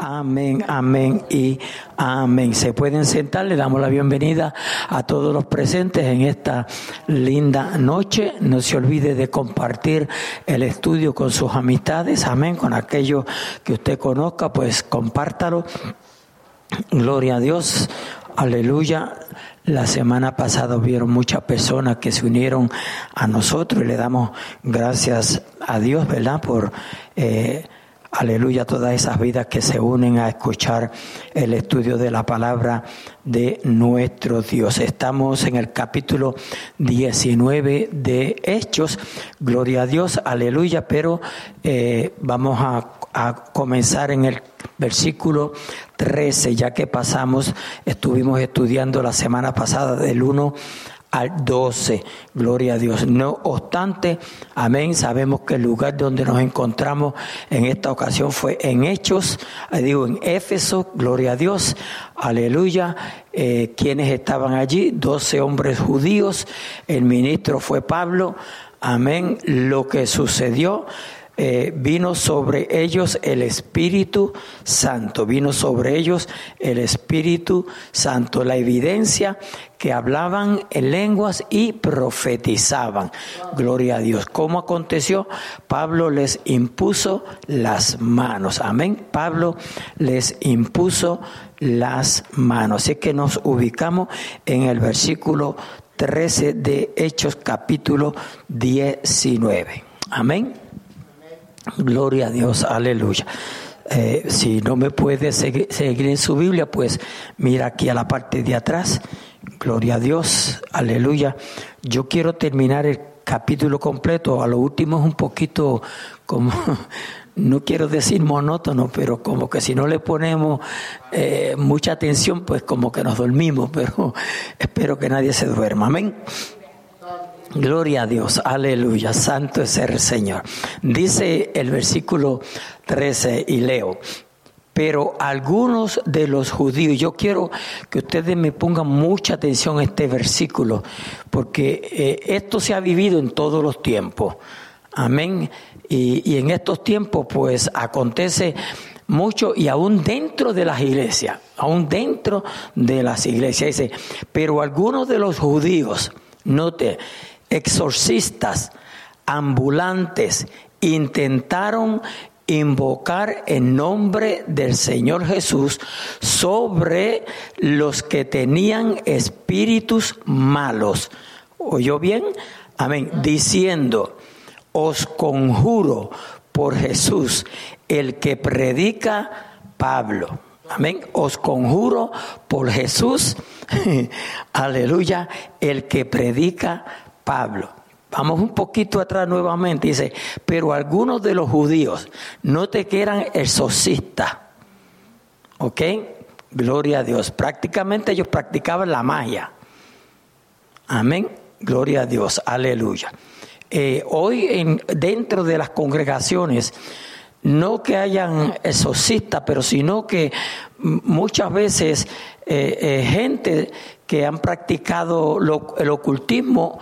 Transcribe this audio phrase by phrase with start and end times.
[0.00, 1.58] Amén, amén y
[1.96, 2.54] amén.
[2.54, 4.54] Se pueden sentar, le damos la bienvenida
[4.88, 6.68] a todos los presentes en esta
[7.08, 8.34] linda noche.
[8.40, 10.08] No se olvide de compartir
[10.46, 13.24] el estudio con sus amistades, amén, con aquellos
[13.64, 15.64] que usted conozca, pues compártalo.
[16.92, 17.90] Gloria a Dios,
[18.36, 19.14] aleluya.
[19.64, 22.70] La semana pasada hubieron muchas personas que se unieron
[23.16, 24.30] a nosotros y le damos
[24.62, 26.40] gracias a Dios, ¿verdad?
[26.40, 26.70] Por...
[27.16, 27.66] Eh,
[28.10, 30.90] Aleluya, todas esas vidas que se unen a escuchar
[31.34, 32.82] el estudio de la palabra
[33.22, 34.78] de nuestro Dios.
[34.78, 36.34] Estamos en el capítulo
[36.78, 38.98] 19 de Hechos.
[39.40, 41.20] Gloria a Dios, aleluya, pero
[41.62, 44.42] eh, vamos a, a comenzar en el
[44.78, 45.52] versículo
[45.96, 47.54] 13, ya que pasamos,
[47.84, 50.54] estuvimos estudiando la semana pasada del 1
[51.10, 52.04] al 12.
[52.34, 53.06] Gloria a Dios.
[53.06, 54.18] No obstante,
[54.54, 57.14] amén, sabemos que el lugar donde nos encontramos
[57.50, 59.38] en esta ocasión fue en Hechos,
[59.72, 61.76] digo en Éfeso, gloria a Dios,
[62.16, 62.96] aleluya.
[63.32, 66.46] Eh, quienes estaban allí, 12 hombres judíos,
[66.88, 68.34] el ministro fue Pablo,
[68.80, 69.38] amén.
[69.44, 70.86] Lo que sucedió
[71.40, 74.32] eh, vino sobre ellos el Espíritu
[74.64, 79.38] Santo, vino sobre ellos el Espíritu Santo, la evidencia
[79.78, 83.12] que hablaban en lenguas y profetizaban.
[83.56, 84.26] Gloria a Dios.
[84.26, 85.28] ¿Cómo aconteció?
[85.68, 88.60] Pablo les impuso las manos.
[88.60, 89.06] Amén.
[89.12, 89.56] Pablo
[89.96, 91.20] les impuso
[91.60, 92.82] las manos.
[92.82, 94.08] Así que nos ubicamos
[94.44, 95.56] en el versículo
[95.94, 98.12] 13 de Hechos capítulo
[98.48, 99.84] 19.
[100.10, 100.68] Amén.
[101.76, 103.26] Gloria a Dios, aleluya.
[103.90, 107.00] Eh, si no me puede seguir, en su Biblia, pues
[107.38, 109.00] mira aquí a la parte de atrás.
[109.58, 111.36] Gloria a Dios, aleluya.
[111.82, 114.42] Yo quiero terminar el capítulo completo.
[114.42, 115.82] A lo último es un poquito
[116.26, 116.52] como,
[117.36, 120.60] no quiero decir monótono, pero como que si no le ponemos
[121.12, 123.70] eh, mucha atención, pues como que nos dormimos.
[123.72, 124.14] Pero
[124.58, 125.86] espero que nadie se duerma.
[125.86, 126.14] Amén.
[127.54, 130.42] Gloria a Dios, aleluya, santo es el Señor.
[130.82, 132.40] Dice el versículo
[132.84, 133.98] 13 y leo,
[134.74, 137.50] pero algunos de los judíos, yo quiero
[137.88, 140.82] que ustedes me pongan mucha atención a este versículo,
[141.30, 144.36] porque eh, esto se ha vivido en todos los tiempos.
[144.92, 145.50] Amén.
[145.88, 148.54] Y, y en estos tiempos pues acontece
[149.06, 152.44] mucho y aún dentro de las iglesias, aún dentro
[152.74, 153.78] de las iglesias.
[153.78, 153.90] Dice,
[154.32, 156.12] pero algunos de los judíos,
[156.44, 156.98] note,
[157.50, 158.72] exorcistas
[159.26, 160.46] ambulantes
[160.80, 162.02] intentaron
[162.46, 165.78] invocar en nombre del Señor Jesús
[166.20, 167.24] sobre
[167.58, 171.10] los que tenían espíritus malos.
[171.58, 172.24] ¿Oyó bien?
[172.78, 173.10] Amén.
[173.22, 174.16] Diciendo,
[174.72, 176.10] os conjuro
[176.52, 177.44] por Jesús,
[177.86, 180.38] el que predica Pablo.
[180.70, 181.00] Amén.
[181.12, 182.12] Os conjuro
[182.46, 183.36] por Jesús,
[184.52, 185.28] aleluya,
[185.60, 187.07] el que predica Pablo.
[188.10, 189.88] Vamos un poquito atrás nuevamente.
[189.88, 190.12] Dice,
[190.44, 192.08] pero algunos de los judíos,
[192.42, 194.36] no te quieran exorcistas.
[195.58, 195.82] ¿Ok?
[196.50, 197.30] Gloria a Dios.
[197.30, 199.52] Prácticamente ellos practicaban la magia.
[200.86, 201.28] Amén.
[201.60, 202.40] Gloria a Dios.
[202.46, 203.12] Aleluya.
[203.70, 206.72] Eh, hoy en, dentro de las congregaciones,
[207.42, 210.32] no que hayan exorcistas, pero sino que
[210.78, 212.08] muchas veces
[212.46, 213.70] eh, eh, gente
[214.06, 215.38] que han practicado
[215.76, 216.78] el ocultismo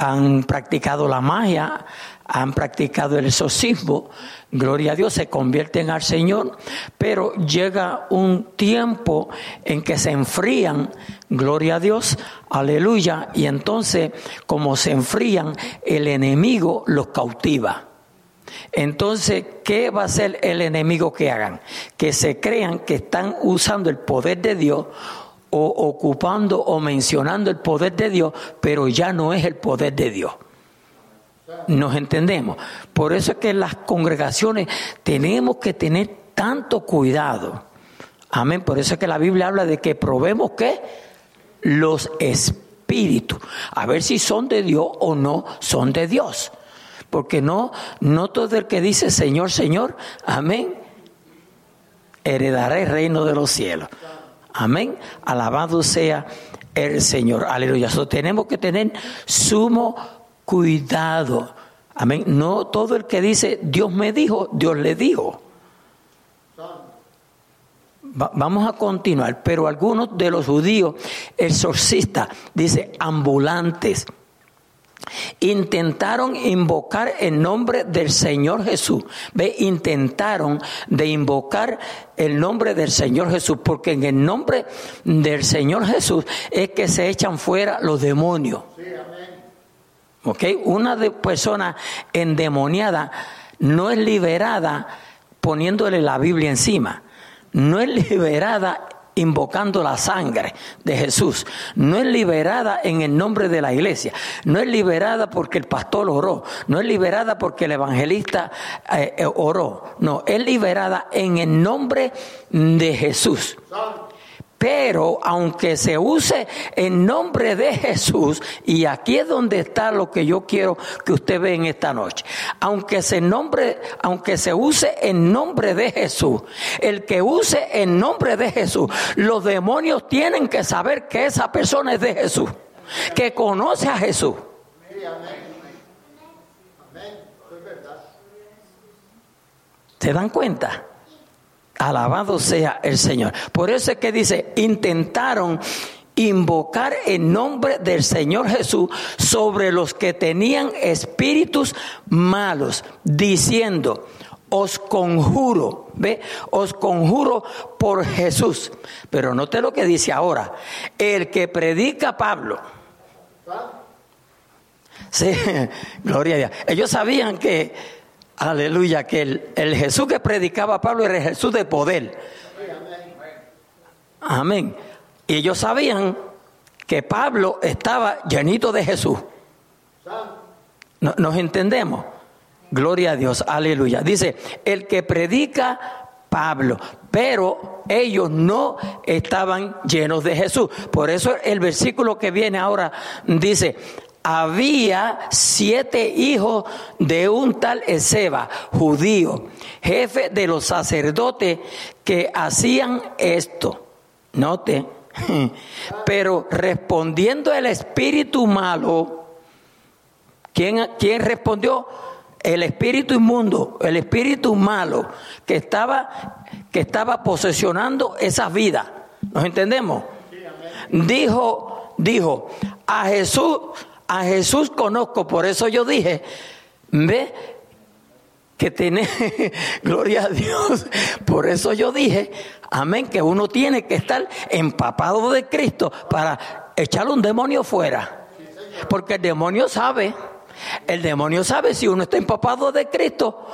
[0.00, 1.84] han practicado la magia,
[2.26, 4.08] han practicado el exorcismo,
[4.50, 6.56] gloria a Dios, se convierten al Señor,
[6.96, 9.28] pero llega un tiempo
[9.62, 10.90] en que se enfrían,
[11.28, 12.16] gloria a Dios,
[12.48, 14.12] aleluya, y entonces
[14.46, 15.52] como se enfrían,
[15.84, 17.84] el enemigo los cautiva.
[18.72, 21.60] Entonces, ¿qué va a hacer el enemigo que hagan?
[21.98, 24.86] Que se crean que están usando el poder de Dios
[25.50, 30.10] o ocupando o mencionando el poder de Dios, pero ya no es el poder de
[30.10, 30.32] Dios.
[31.66, 32.56] Nos entendemos.
[32.92, 34.68] Por eso es que las congregaciones
[35.02, 37.64] tenemos que tener tanto cuidado.
[38.30, 38.62] Amén.
[38.62, 40.80] Por eso es que la Biblia habla de que probemos que
[41.62, 43.40] los espíritus,
[43.72, 46.52] a ver si son de Dios o no son de Dios.
[47.10, 50.74] Porque no, no todo el que dice Señor, Señor, amén,
[52.22, 53.88] heredará el reino de los cielos.
[54.60, 54.98] Amén.
[55.24, 56.26] Alabado sea
[56.74, 57.46] el Señor.
[57.46, 57.88] Aleluya.
[58.06, 58.92] tenemos que tener
[59.24, 59.96] sumo
[60.44, 61.54] cuidado.
[61.94, 62.24] Amén.
[62.26, 65.40] No todo el que dice Dios me dijo, Dios le dijo.
[68.02, 70.94] vamos a continuar, pero algunos de los judíos
[71.38, 74.04] exorcistas, dice, ambulantes,
[75.40, 79.04] intentaron invocar el nombre del Señor Jesús.
[79.32, 81.78] Ve, intentaron de invocar
[82.16, 84.66] el nombre del Señor Jesús, porque en el nombre
[85.04, 88.62] del Señor Jesús es que se echan fuera los demonios.
[90.22, 90.44] ¿Ok?
[90.64, 91.76] Una de persona
[92.12, 93.10] endemoniada
[93.58, 94.86] no es liberada
[95.40, 97.02] poniéndole la Biblia encima.
[97.52, 98.89] No es liberada
[99.20, 101.46] invocando la sangre de Jesús.
[101.74, 104.12] No es liberada en el nombre de la iglesia.
[104.44, 106.42] No es liberada porque el pastor oró.
[106.66, 108.50] No es liberada porque el evangelista
[108.92, 109.96] eh, eh, oró.
[109.98, 112.12] No, es liberada en el nombre
[112.50, 113.56] de Jesús.
[114.60, 116.46] Pero aunque se use
[116.76, 121.40] en nombre de Jesús, y aquí es donde está lo que yo quiero que usted
[121.40, 122.26] vea en esta noche,
[122.60, 126.42] aunque se nombre, aunque se use en nombre de Jesús,
[126.78, 131.94] el que use en nombre de Jesús, los demonios tienen que saber que esa persona
[131.94, 132.50] es de Jesús,
[133.14, 134.34] que conoce a Jesús.
[139.98, 140.89] ¿Se dan cuenta?
[141.80, 143.32] Alabado sea el Señor.
[143.52, 145.58] Por eso es que dice, intentaron
[146.14, 151.74] invocar el nombre del Señor Jesús sobre los que tenían espíritus
[152.10, 154.08] malos, diciendo,
[154.50, 157.44] os conjuro, ve, os conjuro
[157.78, 158.70] por Jesús.
[159.08, 160.52] Pero note lo que dice ahora,
[160.98, 162.60] el que predica Pablo.
[165.08, 165.32] Sí,
[166.04, 166.50] gloria a Dios.
[166.66, 167.99] Ellos sabían que
[168.40, 172.18] Aleluya, que el, Jesús que predicaba Pablo era el Jesús de poder.
[174.22, 174.74] Amén.
[175.26, 176.16] Y ellos sabían
[176.86, 179.18] que Pablo estaba llenito de Jesús.
[181.00, 182.06] ¿Nos entendemos?
[182.70, 184.00] Gloria a Dios, aleluya.
[184.00, 186.78] Dice, el que predica Pablo,
[187.10, 190.70] pero ellos no estaban llenos de Jesús.
[190.90, 192.90] Por eso el versículo que viene ahora
[193.26, 193.76] dice,
[194.22, 196.64] había siete hijos
[196.98, 199.46] de un tal Ezeba, judío,
[199.82, 201.58] jefe de los sacerdotes
[202.04, 203.86] que hacían esto.
[204.32, 204.86] Note,
[206.06, 209.24] pero respondiendo el espíritu malo,
[210.52, 211.86] ¿quién, ¿quién respondió?
[212.42, 215.08] El espíritu inmundo, el espíritu malo
[215.44, 219.08] que estaba, que estaba posesionando esa vida.
[219.32, 220.04] ¿Nos entendemos?
[220.88, 222.48] Dijo, dijo,
[222.86, 223.60] a Jesús
[224.10, 226.20] a Jesús conozco, por eso yo dije,
[226.90, 227.32] ve
[228.56, 229.08] que tiene,
[229.84, 230.86] gloria a Dios,
[231.24, 232.32] por eso yo dije,
[232.72, 238.26] amén, que uno tiene que estar empapado de Cristo para echarle un demonio fuera.
[238.88, 240.12] Porque el demonio sabe,
[240.88, 243.46] el demonio sabe si uno está empapado de Cristo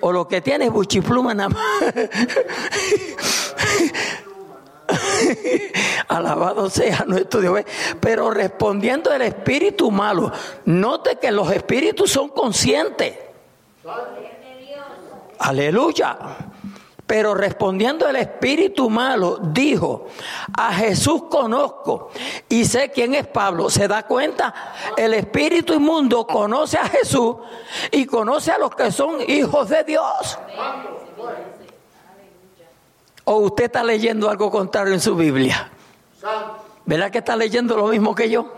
[0.00, 1.64] o lo que tiene es buchipluma nada más.
[6.08, 7.60] Alabado sea nuestro Dios.
[8.00, 10.32] Pero respondiendo el espíritu malo,
[10.64, 13.18] note que los espíritus son conscientes.
[15.38, 16.18] Aleluya.
[17.06, 20.06] Pero respondiendo el espíritu malo, dijo,
[20.56, 22.08] a Jesús conozco
[22.48, 23.68] y sé quién es Pablo.
[23.68, 24.54] ¿Se da cuenta?
[24.96, 27.36] El espíritu inmundo conoce a Jesús
[27.90, 30.38] y conoce a los que son hijos de Dios.
[33.24, 35.70] ¿O usted está leyendo algo contrario en su Biblia?
[36.86, 38.52] ¿Verdad que está leyendo lo mismo que yo?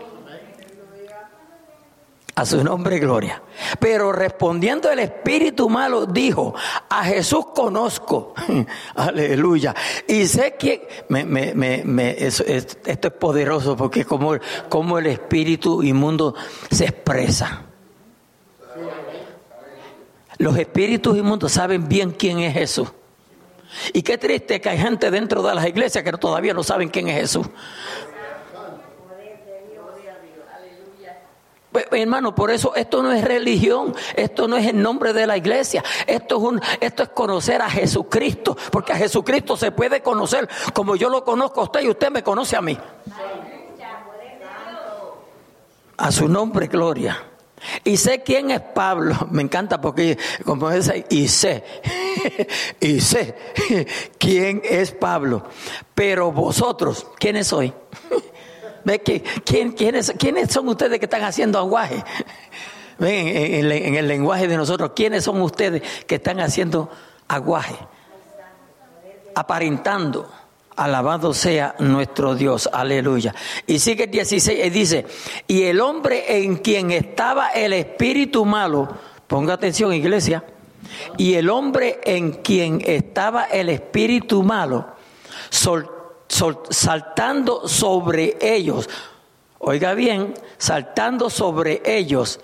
[2.35, 3.41] A su nombre, gloria.
[3.79, 6.53] Pero respondiendo el espíritu malo, dijo,
[6.87, 8.35] a Jesús conozco.
[8.95, 9.73] Aleluya.
[10.07, 10.87] Y sé que
[12.85, 14.35] esto es poderoso porque como,
[14.69, 16.35] como el espíritu inmundo
[16.69, 17.63] se expresa.
[20.37, 22.89] Los espíritus inmundos saben bien quién es Jesús.
[23.93, 27.07] Y qué triste que hay gente dentro de las iglesias que todavía no saben quién
[27.09, 27.47] es Jesús.
[31.71, 35.37] Pues, hermano, por eso esto no es religión, esto no es el nombre de la
[35.37, 40.49] iglesia, esto es, un, esto es conocer a Jesucristo, porque a Jesucristo se puede conocer
[40.73, 42.77] como yo lo conozco a usted y usted me conoce a mí.
[45.97, 47.23] A su nombre, gloria.
[47.83, 49.15] Y sé quién es Pablo.
[49.31, 51.63] Me encanta porque, como dice, y sé,
[52.79, 53.35] y sé
[54.17, 55.43] quién es Pablo.
[55.95, 57.73] Pero vosotros, ¿quiénes soy?
[58.83, 62.03] ¿Ve que, quién, quiénes, ¿Quiénes son ustedes que están haciendo aguaje?
[62.99, 63.27] ¿Ven?
[63.27, 66.89] En, en el lenguaje de nosotros, ¿quiénes son ustedes que están haciendo
[67.27, 67.75] aguaje?
[69.35, 70.31] Aparentando
[70.77, 73.33] Alabado sea nuestro Dios, aleluya.
[73.65, 75.05] Y sigue el 16 y dice,
[75.47, 78.87] y el hombre en quien estaba el espíritu malo,
[79.25, 80.43] ponga atención iglesia,
[81.17, 84.85] y el hombre en quien estaba el espíritu malo,
[86.69, 88.87] saltando sobre ellos,
[89.57, 92.39] oiga bien, saltando sobre ellos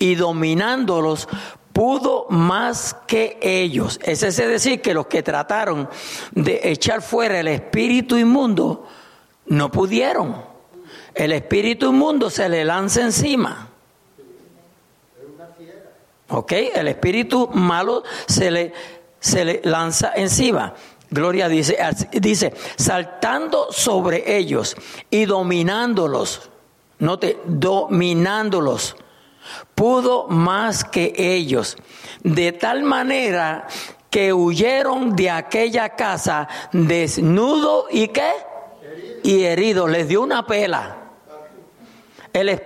[0.00, 1.28] y dominándolos,
[1.76, 4.00] pudo más que ellos.
[4.02, 5.90] Es decir, que los que trataron
[6.30, 8.86] de echar fuera el espíritu inmundo,
[9.44, 10.42] no pudieron.
[11.14, 13.68] El espíritu inmundo se le lanza encima.
[16.30, 16.52] ¿Ok?
[16.52, 18.72] El espíritu malo se le,
[19.20, 20.72] se le lanza encima.
[21.10, 21.76] Gloria dice,
[22.12, 24.76] dice, saltando sobre ellos
[25.10, 26.48] y dominándolos,
[27.00, 28.96] note, dominándolos,
[29.74, 31.76] pudo más que ellos,
[32.22, 33.66] de tal manera
[34.10, 38.30] que huyeron de aquella casa desnudo y qué?
[39.22, 40.96] Y herido, les dio una pela.
[42.32, 42.60] El,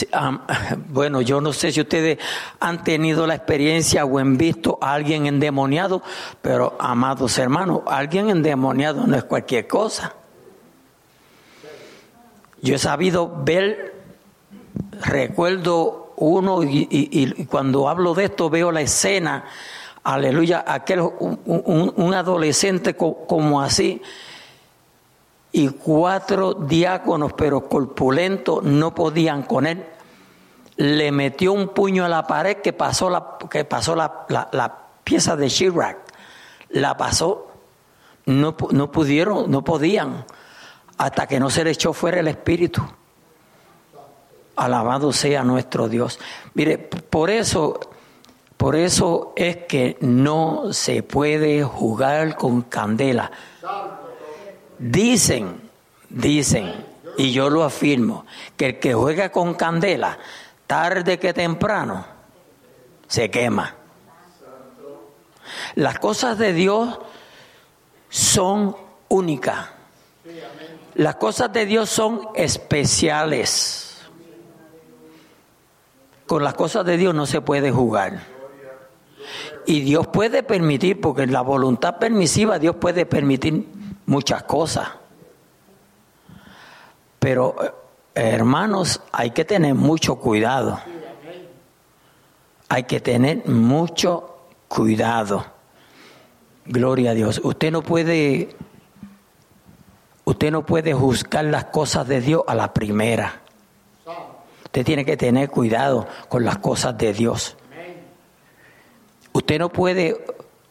[0.88, 2.18] bueno, yo no sé si ustedes
[2.60, 6.02] han tenido la experiencia o han visto a alguien endemoniado,
[6.40, 10.14] pero amados hermanos, alguien endemoniado no es cualquier cosa.
[12.62, 13.94] Yo he sabido ver,
[15.00, 19.44] recuerdo uno y, cuando hablo de esto veo la escena,
[20.04, 24.00] aleluya, aquel un, adolescente como así
[25.52, 29.84] y cuatro diáconos, pero corpulentos, no podían con él.
[30.76, 35.36] Le metió un puño a la pared que pasó la, que pasó la, la, pieza
[35.36, 35.98] de Chirac.
[36.70, 37.48] La pasó.
[38.24, 40.24] No, no pudieron, no podían,
[40.96, 42.82] hasta que no se le echó fuera el espíritu.
[44.62, 46.20] Alabado sea nuestro Dios.
[46.54, 47.80] Mire, por eso,
[48.56, 53.32] por eso es que no se puede jugar con candela.
[54.78, 55.68] Dicen,
[56.08, 56.72] dicen,
[57.16, 58.24] y yo lo afirmo,
[58.56, 60.16] que el que juega con candela,
[60.68, 62.06] tarde que temprano,
[63.08, 63.74] se quema.
[65.74, 67.00] Las cosas de Dios
[68.08, 68.76] son
[69.08, 69.70] únicas.
[70.94, 73.91] Las cosas de Dios son especiales.
[76.32, 78.22] Con las cosas de Dios no se puede jugar.
[79.66, 83.68] Y Dios puede permitir, porque la voluntad permisiva Dios puede permitir
[84.06, 84.88] muchas cosas.
[87.18, 87.70] Pero, eh,
[88.14, 90.80] hermanos, hay que tener mucho cuidado.
[92.70, 95.44] Hay que tener mucho cuidado.
[96.64, 97.42] Gloria a Dios.
[97.44, 98.56] Usted no puede
[100.24, 103.41] usted no puede juzgar las cosas de Dios a la primera.
[104.72, 107.58] Usted tiene que tener cuidado con las cosas de Dios.
[109.34, 110.24] Usted no puede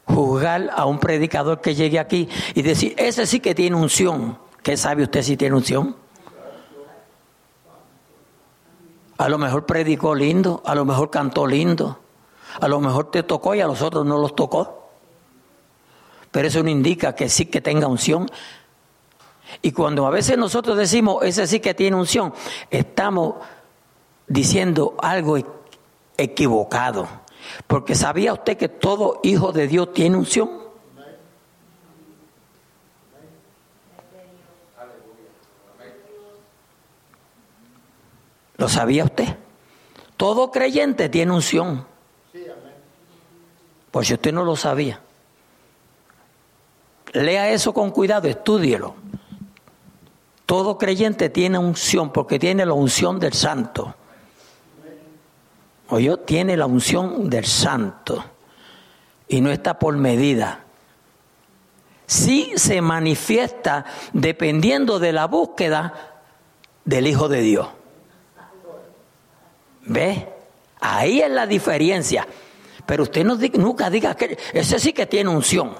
[0.05, 4.39] juzgar a un predicador que llegue aquí y decir, ese sí que tiene unción.
[4.63, 5.95] ¿Qué sabe usted si tiene unción?
[9.19, 11.99] A lo mejor predicó lindo, a lo mejor cantó lindo,
[12.59, 14.89] a lo mejor te tocó y a los otros no los tocó.
[16.31, 18.27] Pero eso no indica que sí que tenga unción.
[19.61, 22.33] Y cuando a veces nosotros decimos, ese sí que tiene unción,
[22.71, 23.35] estamos
[24.31, 25.37] diciendo algo
[26.17, 27.07] equivocado.
[27.67, 30.61] Porque ¿sabía usted que todo hijo de Dios tiene unción?
[38.57, 39.37] ¿Lo sabía usted?
[40.17, 41.85] Todo creyente tiene unción.
[43.89, 45.01] Pues si usted no lo sabía.
[47.13, 48.95] Lea eso con cuidado, estúdielo.
[50.45, 53.95] Todo creyente tiene unción porque tiene la unción del santo
[55.99, 58.23] yo tiene la unción del santo
[59.27, 60.65] y no está por medida.
[62.05, 66.23] Sí se manifiesta dependiendo de la búsqueda
[66.83, 67.67] del Hijo de Dios.
[69.83, 70.27] ¿Ve?
[70.81, 72.27] Ahí es la diferencia.
[72.85, 75.75] Pero usted no, nunca diga que ese sí que tiene unción.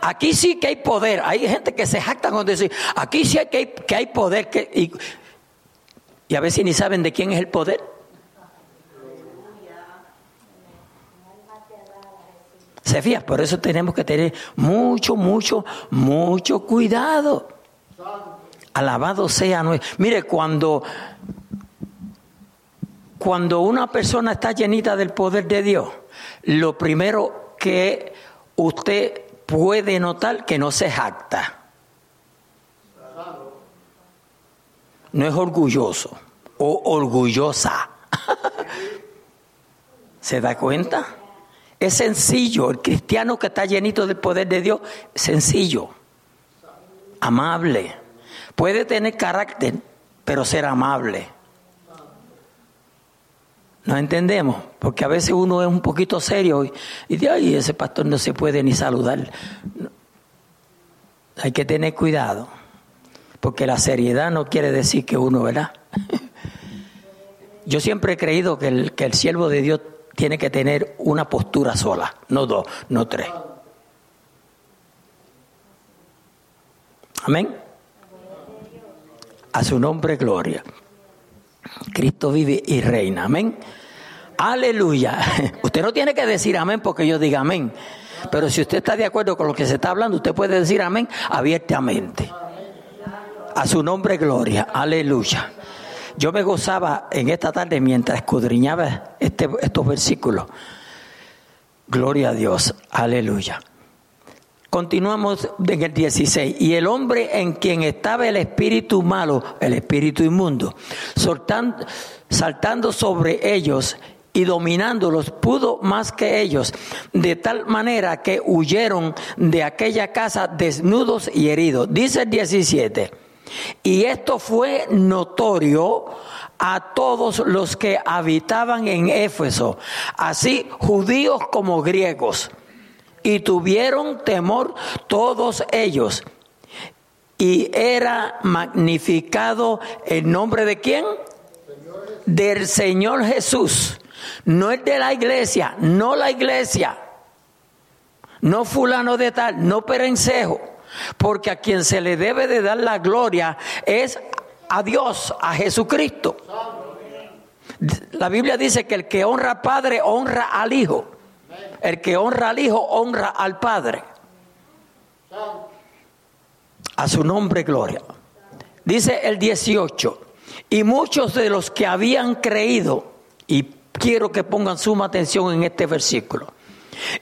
[0.00, 1.22] Aquí sí que hay poder.
[1.24, 4.48] Hay gente que se jacta con decir, aquí sí que hay, que hay poder.
[4.74, 4.92] Y,
[6.28, 7.91] y a veces ni saben de quién es el poder.
[12.82, 13.24] ¿Se fía?
[13.24, 17.48] Por eso tenemos que tener mucho, mucho, mucho cuidado.
[18.74, 19.88] Alabado sea nuestro.
[19.98, 20.82] Mire, cuando,
[23.18, 25.88] cuando una persona está llenita del poder de Dios,
[26.42, 28.12] lo primero que
[28.56, 31.58] usted puede notar que no se jacta.
[35.12, 36.18] No es orgulloso
[36.58, 37.90] o orgullosa.
[40.20, 41.21] ¿Se da cuenta?
[41.82, 44.80] Es sencillo, el cristiano que está llenito del poder de Dios,
[45.16, 45.88] sencillo,
[47.18, 47.96] amable.
[48.54, 49.74] Puede tener carácter,
[50.24, 51.26] pero ser amable.
[53.84, 54.62] ¿No entendemos?
[54.78, 56.72] Porque a veces uno es un poquito serio y,
[57.08, 59.32] dice, ay, ese pastor no se puede ni saludar.
[61.42, 62.46] Hay que tener cuidado.
[63.40, 65.72] porque la seriedad no quiere decir que uno, ¿verdad?
[67.66, 69.80] Yo siempre he creído que el, que el siervo de Dios
[70.16, 73.28] tiene que tener una postura sola, no dos, no tres.
[77.24, 77.56] Amén.
[79.52, 80.62] A su nombre, gloria.
[81.92, 83.24] Cristo vive y reina.
[83.24, 83.58] Amén.
[84.38, 85.18] Aleluya.
[85.62, 87.72] Usted no tiene que decir amén porque yo diga amén.
[88.30, 90.80] Pero si usted está de acuerdo con lo que se está hablando, usted puede decir
[90.82, 92.30] amén abiertamente.
[93.54, 94.68] A su nombre, gloria.
[94.72, 95.52] Aleluya.
[96.16, 100.46] Yo me gozaba en esta tarde mientras escudriñaba este, estos versículos.
[101.88, 102.74] Gloria a Dios.
[102.90, 103.60] Aleluya.
[104.70, 106.56] Continuamos en el 16.
[106.58, 110.74] Y el hombre en quien estaba el espíritu malo, el espíritu inmundo,
[111.14, 111.84] saltando,
[112.30, 113.98] saltando sobre ellos
[114.32, 116.72] y dominándolos, pudo más que ellos,
[117.12, 121.88] de tal manera que huyeron de aquella casa desnudos y heridos.
[121.92, 123.10] Dice el 17.
[123.82, 126.06] Y esto fue notorio
[126.58, 129.78] a todos los que habitaban en Éfeso,
[130.16, 132.50] así judíos como griegos
[133.22, 134.74] y tuvieron temor
[135.06, 136.22] todos ellos.
[137.38, 141.04] Y era magnificado el nombre de quién?
[142.26, 143.98] Del Señor Jesús.
[144.44, 146.98] No es de la iglesia, no la iglesia.
[148.40, 150.60] No fulano de tal, no perencejo.
[151.16, 153.56] Porque a quien se le debe de dar la gloria
[153.86, 154.18] es
[154.68, 156.36] a Dios, a Jesucristo.
[158.12, 161.06] La Biblia dice que el que honra al Padre honra al Hijo.
[161.80, 164.02] El que honra al Hijo honra al Padre.
[166.96, 168.00] A su nombre, gloria.
[168.84, 170.20] Dice el 18.
[170.70, 173.12] Y muchos de los que habían creído,
[173.46, 176.52] y quiero que pongan suma atención en este versículo,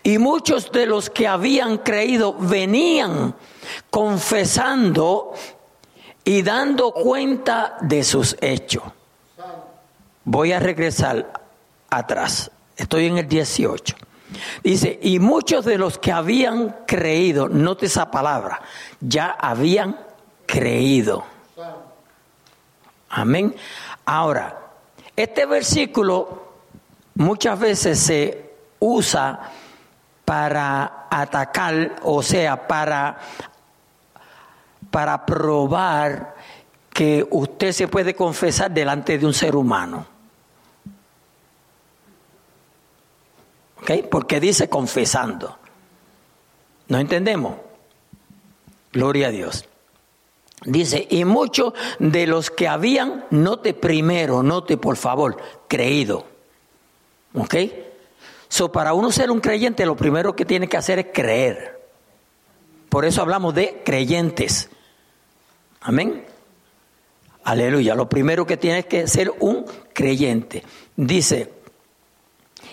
[0.02, 3.34] y muchos de los que habían creído venían
[3.90, 5.32] confesando
[6.24, 8.82] y dando cuenta de sus hechos.
[10.24, 11.32] Voy a regresar
[11.88, 12.50] atrás.
[12.76, 13.96] Estoy en el 18.
[14.62, 18.62] Dice, y muchos de los que habían creído, note esa palabra,
[19.00, 19.98] ya habían
[20.46, 21.24] creído.
[23.08, 23.54] Amén.
[24.04, 24.56] Ahora,
[25.16, 26.50] este versículo
[27.14, 29.50] muchas veces se usa
[30.24, 33.18] para atacar, o sea, para,
[34.90, 36.34] para probar
[36.92, 40.06] que usted se puede confesar delante de un ser humano.
[44.10, 45.58] Porque dice confesando.
[46.88, 47.56] ¿No entendemos?
[48.92, 49.66] Gloria a Dios.
[50.64, 56.26] Dice, y muchos de los que habían, note primero, note por favor, creído.
[57.34, 57.54] ¿Ok?
[58.48, 61.80] So, para uno ser un creyente, lo primero que tiene que hacer es creer.
[62.88, 64.68] Por eso hablamos de creyentes.
[65.80, 66.26] Amén.
[67.44, 67.94] Aleluya.
[67.94, 70.62] Lo primero que tiene que ser un creyente.
[70.96, 71.52] Dice,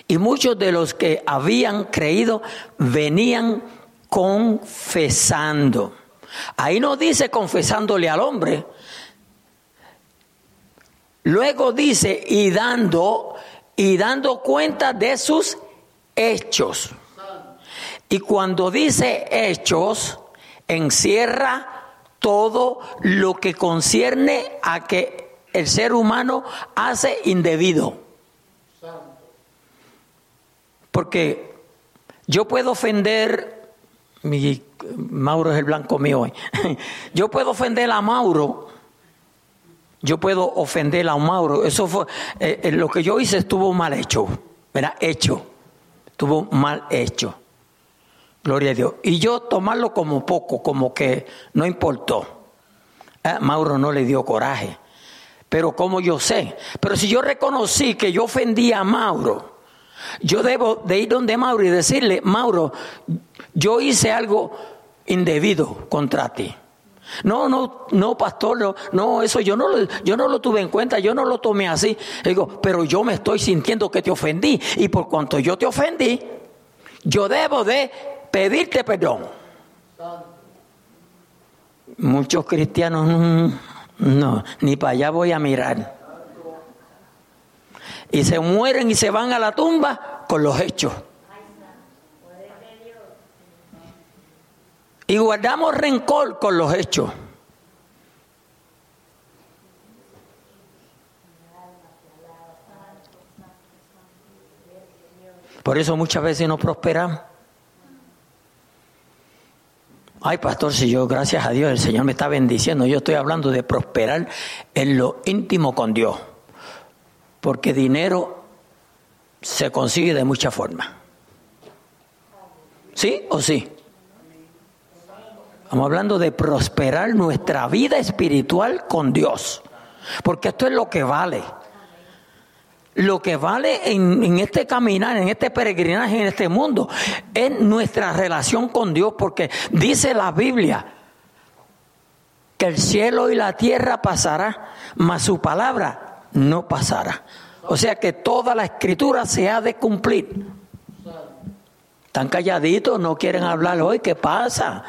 [0.07, 2.41] y muchos de los que habían creído
[2.77, 3.63] venían
[4.09, 5.95] confesando.
[6.55, 8.65] Ahí no dice confesándole al hombre.
[11.23, 13.35] Luego dice y dando
[13.75, 15.57] y dando cuenta de sus
[16.15, 16.91] hechos.
[18.09, 20.19] Y cuando dice hechos,
[20.67, 21.76] encierra
[22.19, 26.43] todo lo que concierne a que el ser humano
[26.75, 27.95] hace indebido.
[30.91, 31.55] Porque
[32.25, 33.71] yo puedo ofender,
[34.23, 34.63] mi,
[34.95, 36.33] Mauro es el blanco mío hoy,
[37.13, 38.67] yo puedo ofender a Mauro,
[40.01, 42.05] yo puedo ofender a Mauro, eso fue,
[42.39, 44.27] eh, eh, lo que yo hice estuvo mal hecho,
[44.73, 44.95] ¿verdad?
[44.99, 45.45] Hecho,
[46.07, 47.35] estuvo mal hecho.
[48.47, 48.93] Gloria a Dios.
[49.03, 52.25] Y yo tomarlo como poco, como que no importó.
[53.21, 54.77] Eh, Mauro no le dio coraje.
[55.49, 56.55] Pero como yo sé.
[56.79, 59.57] Pero si yo reconocí que yo ofendí a Mauro,
[60.21, 62.71] yo debo de ir donde Mauro y decirle, Mauro,
[63.53, 64.55] yo hice algo
[65.07, 66.55] indebido contra ti.
[67.25, 69.67] No, no, no, pastor, no, eso yo no,
[70.05, 71.97] yo no lo tuve en cuenta, yo no lo tomé así.
[72.23, 76.21] Digo, pero yo me estoy sintiendo que te ofendí y por cuanto yo te ofendí,
[77.03, 77.91] yo debo de
[78.31, 79.25] pedirte perdón.
[81.97, 85.97] Muchos cristianos, mm, no, ni para allá voy a mirar
[88.11, 90.93] y se mueren y se van a la tumba con los hechos.
[95.09, 97.11] Y guardamos rencor con los hechos.
[105.63, 107.19] Por eso muchas veces no prosperamos.
[110.21, 112.85] Ay, pastor, si yo, gracias a Dios, el Señor me está bendiciendo.
[112.85, 114.27] Yo estoy hablando de prosperar
[114.73, 116.17] en lo íntimo con Dios.
[117.39, 118.43] Porque dinero
[119.41, 120.89] se consigue de muchas formas.
[122.93, 123.69] ¿Sí o sí?
[125.63, 129.61] Estamos hablando de prosperar nuestra vida espiritual con Dios.
[130.23, 131.43] Porque esto es lo que vale.
[132.97, 136.89] Lo que vale en, este caminar, en este peregrinaje, en este mundo,
[137.31, 139.13] es nuestra relación con Dios.
[139.15, 140.83] Porque dice la Biblia
[142.57, 147.23] que el cielo y la tierra pasará, mas su palabra no pasará.
[147.67, 150.47] O sea que toda la escritura se ha de cumplir.
[152.07, 153.99] Están calladitos, no quieren hablar hoy.
[153.99, 154.83] ¿Qué pasa?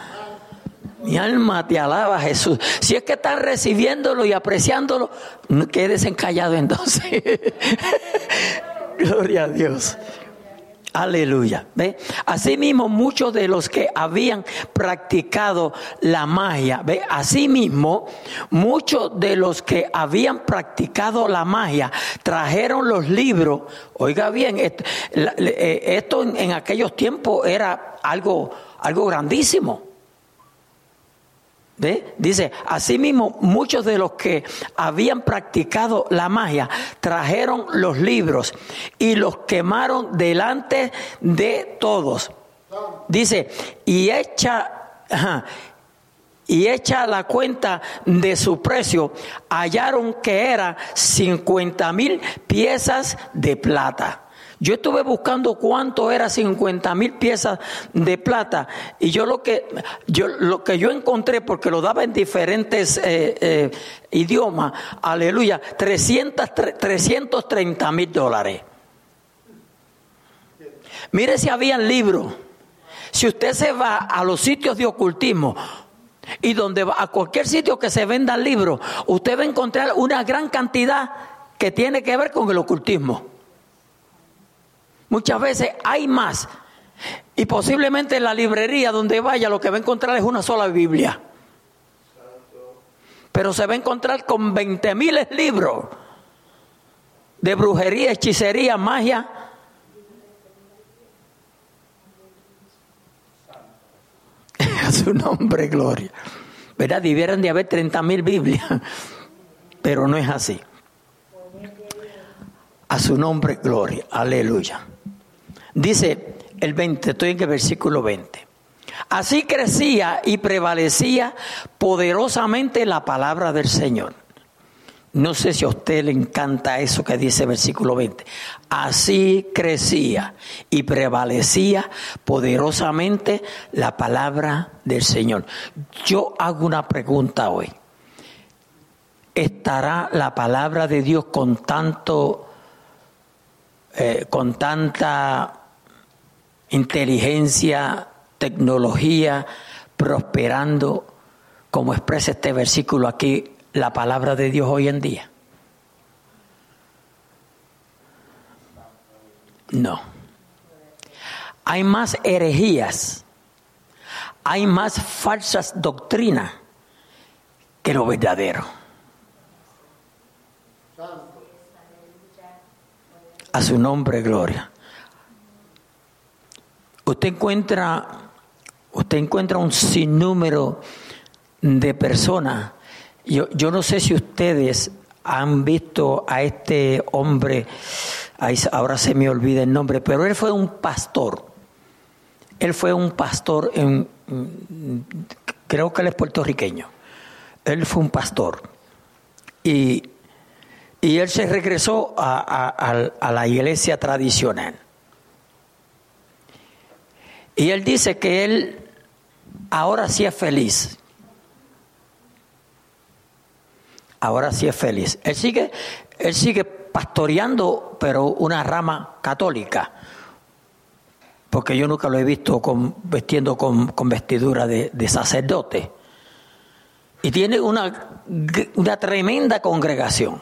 [1.03, 2.59] Mi alma te alaba, Jesús.
[2.81, 5.11] Si es que están recibiéndolo y apreciándolo,
[5.49, 7.23] no quedes encallado entonces.
[8.99, 9.97] Gloria a Dios.
[10.93, 11.67] Aleluya.
[11.75, 11.97] ¿Ve?
[12.27, 17.03] Asimismo, muchos de los que habían practicado la magia, ¿ve?
[17.09, 18.07] Asimismo,
[18.51, 21.93] muchos de los que habían practicado la magia
[22.25, 23.63] trajeron los libros.
[23.95, 24.83] Oiga bien, esto,
[25.15, 29.88] esto en, en aquellos tiempos era algo, algo grandísimo.
[31.79, 32.15] ¿Ve?
[32.19, 34.43] Dice, asimismo, muchos de los que
[34.77, 36.69] habían practicado la magia
[37.01, 38.53] trajeron los libros
[38.99, 42.33] y los quemaron delante de todos.
[43.07, 43.49] Dice,
[43.85, 45.45] y echa, ajá,
[46.49, 49.13] y echa la cuenta de su precio,
[49.49, 54.28] hallaron que era 50 mil piezas de plata.
[54.61, 57.59] Yo estuve buscando cuánto era 50 mil piezas
[57.93, 58.67] de plata
[58.99, 59.67] y yo lo que
[60.07, 63.71] yo lo que yo encontré porque lo daba en diferentes eh, eh,
[64.11, 68.63] idiomas, aleluya, 300, 330 mil dólares.
[71.13, 72.33] Mire si habían libros.
[73.11, 75.57] Si usted se va a los sitios de ocultismo,
[76.43, 80.23] y donde va a cualquier sitio que se vendan libros, usted va a encontrar una
[80.25, 81.11] gran cantidad
[81.57, 83.38] que tiene que ver con el ocultismo.
[85.09, 86.49] Muchas veces hay más.
[87.37, 90.67] Y posiblemente en la librería donde vaya lo que va a encontrar es una sola
[90.69, 91.21] Biblia.
[93.33, 95.87] Pero se va a encontrar con 20 miles libros
[97.41, 99.29] de brujería, hechicería, magia.
[104.85, 106.11] A su nombre, gloria.
[106.77, 107.03] ¿Verdad?
[107.03, 108.65] Debieran de haber 30 mil Biblias,
[109.83, 110.61] pero no es así.
[112.89, 114.07] A su nombre, gloria.
[114.11, 114.81] Aleluya.
[115.79, 118.49] Dice el 20, estoy en el versículo 20.
[119.11, 121.37] Así crecía y prevalecía
[121.79, 124.13] poderosamente la palabra del Señor.
[125.13, 128.27] No sé si a usted le encanta eso que dice el versículo 20.
[128.69, 130.35] Así crecía
[130.69, 131.89] y prevalecía
[132.25, 135.47] poderosamente la palabra del Señor.
[136.05, 137.73] Yo hago una pregunta hoy.
[139.33, 142.49] ¿Estará la palabra de Dios con tanto,
[143.95, 145.58] eh, con tanta
[146.71, 149.47] inteligencia, tecnología,
[149.97, 151.07] prosperando,
[151.71, 155.31] como expresa este versículo aquí, la palabra de Dios hoy en día?
[159.71, 160.01] No.
[161.65, 163.25] Hay más herejías,
[164.45, 166.53] hay más falsas doctrinas
[167.83, 168.65] que lo verdadero.
[173.53, 174.71] A su nombre, gloria
[177.11, 178.07] usted encuentra,
[178.93, 180.81] usted encuentra un sinnúmero
[181.61, 182.73] de personas.
[183.25, 184.91] Yo, yo no sé si ustedes
[185.25, 187.67] han visto a este hombre,
[188.73, 191.47] ahora se me olvida el nombre, pero él fue un pastor.
[192.59, 194.09] Él fue un pastor en,
[195.67, 196.89] creo que él es puertorriqueño.
[197.65, 198.63] Él fue un pastor.
[199.63, 200.03] Y,
[201.01, 204.75] y él se regresó a, a la iglesia tradicional.
[207.59, 208.79] Y él dice que él
[209.71, 210.97] ahora sí es feliz.
[214.21, 215.19] Ahora sí es feliz.
[215.25, 215.73] Él sigue,
[216.21, 219.91] él sigue pastoreando, pero una rama católica.
[221.51, 225.91] Porque yo nunca lo he visto con, vestiendo con, con vestidura de, de, sacerdote.
[227.23, 228.23] Y tiene una,
[228.77, 230.41] una tremenda congregación,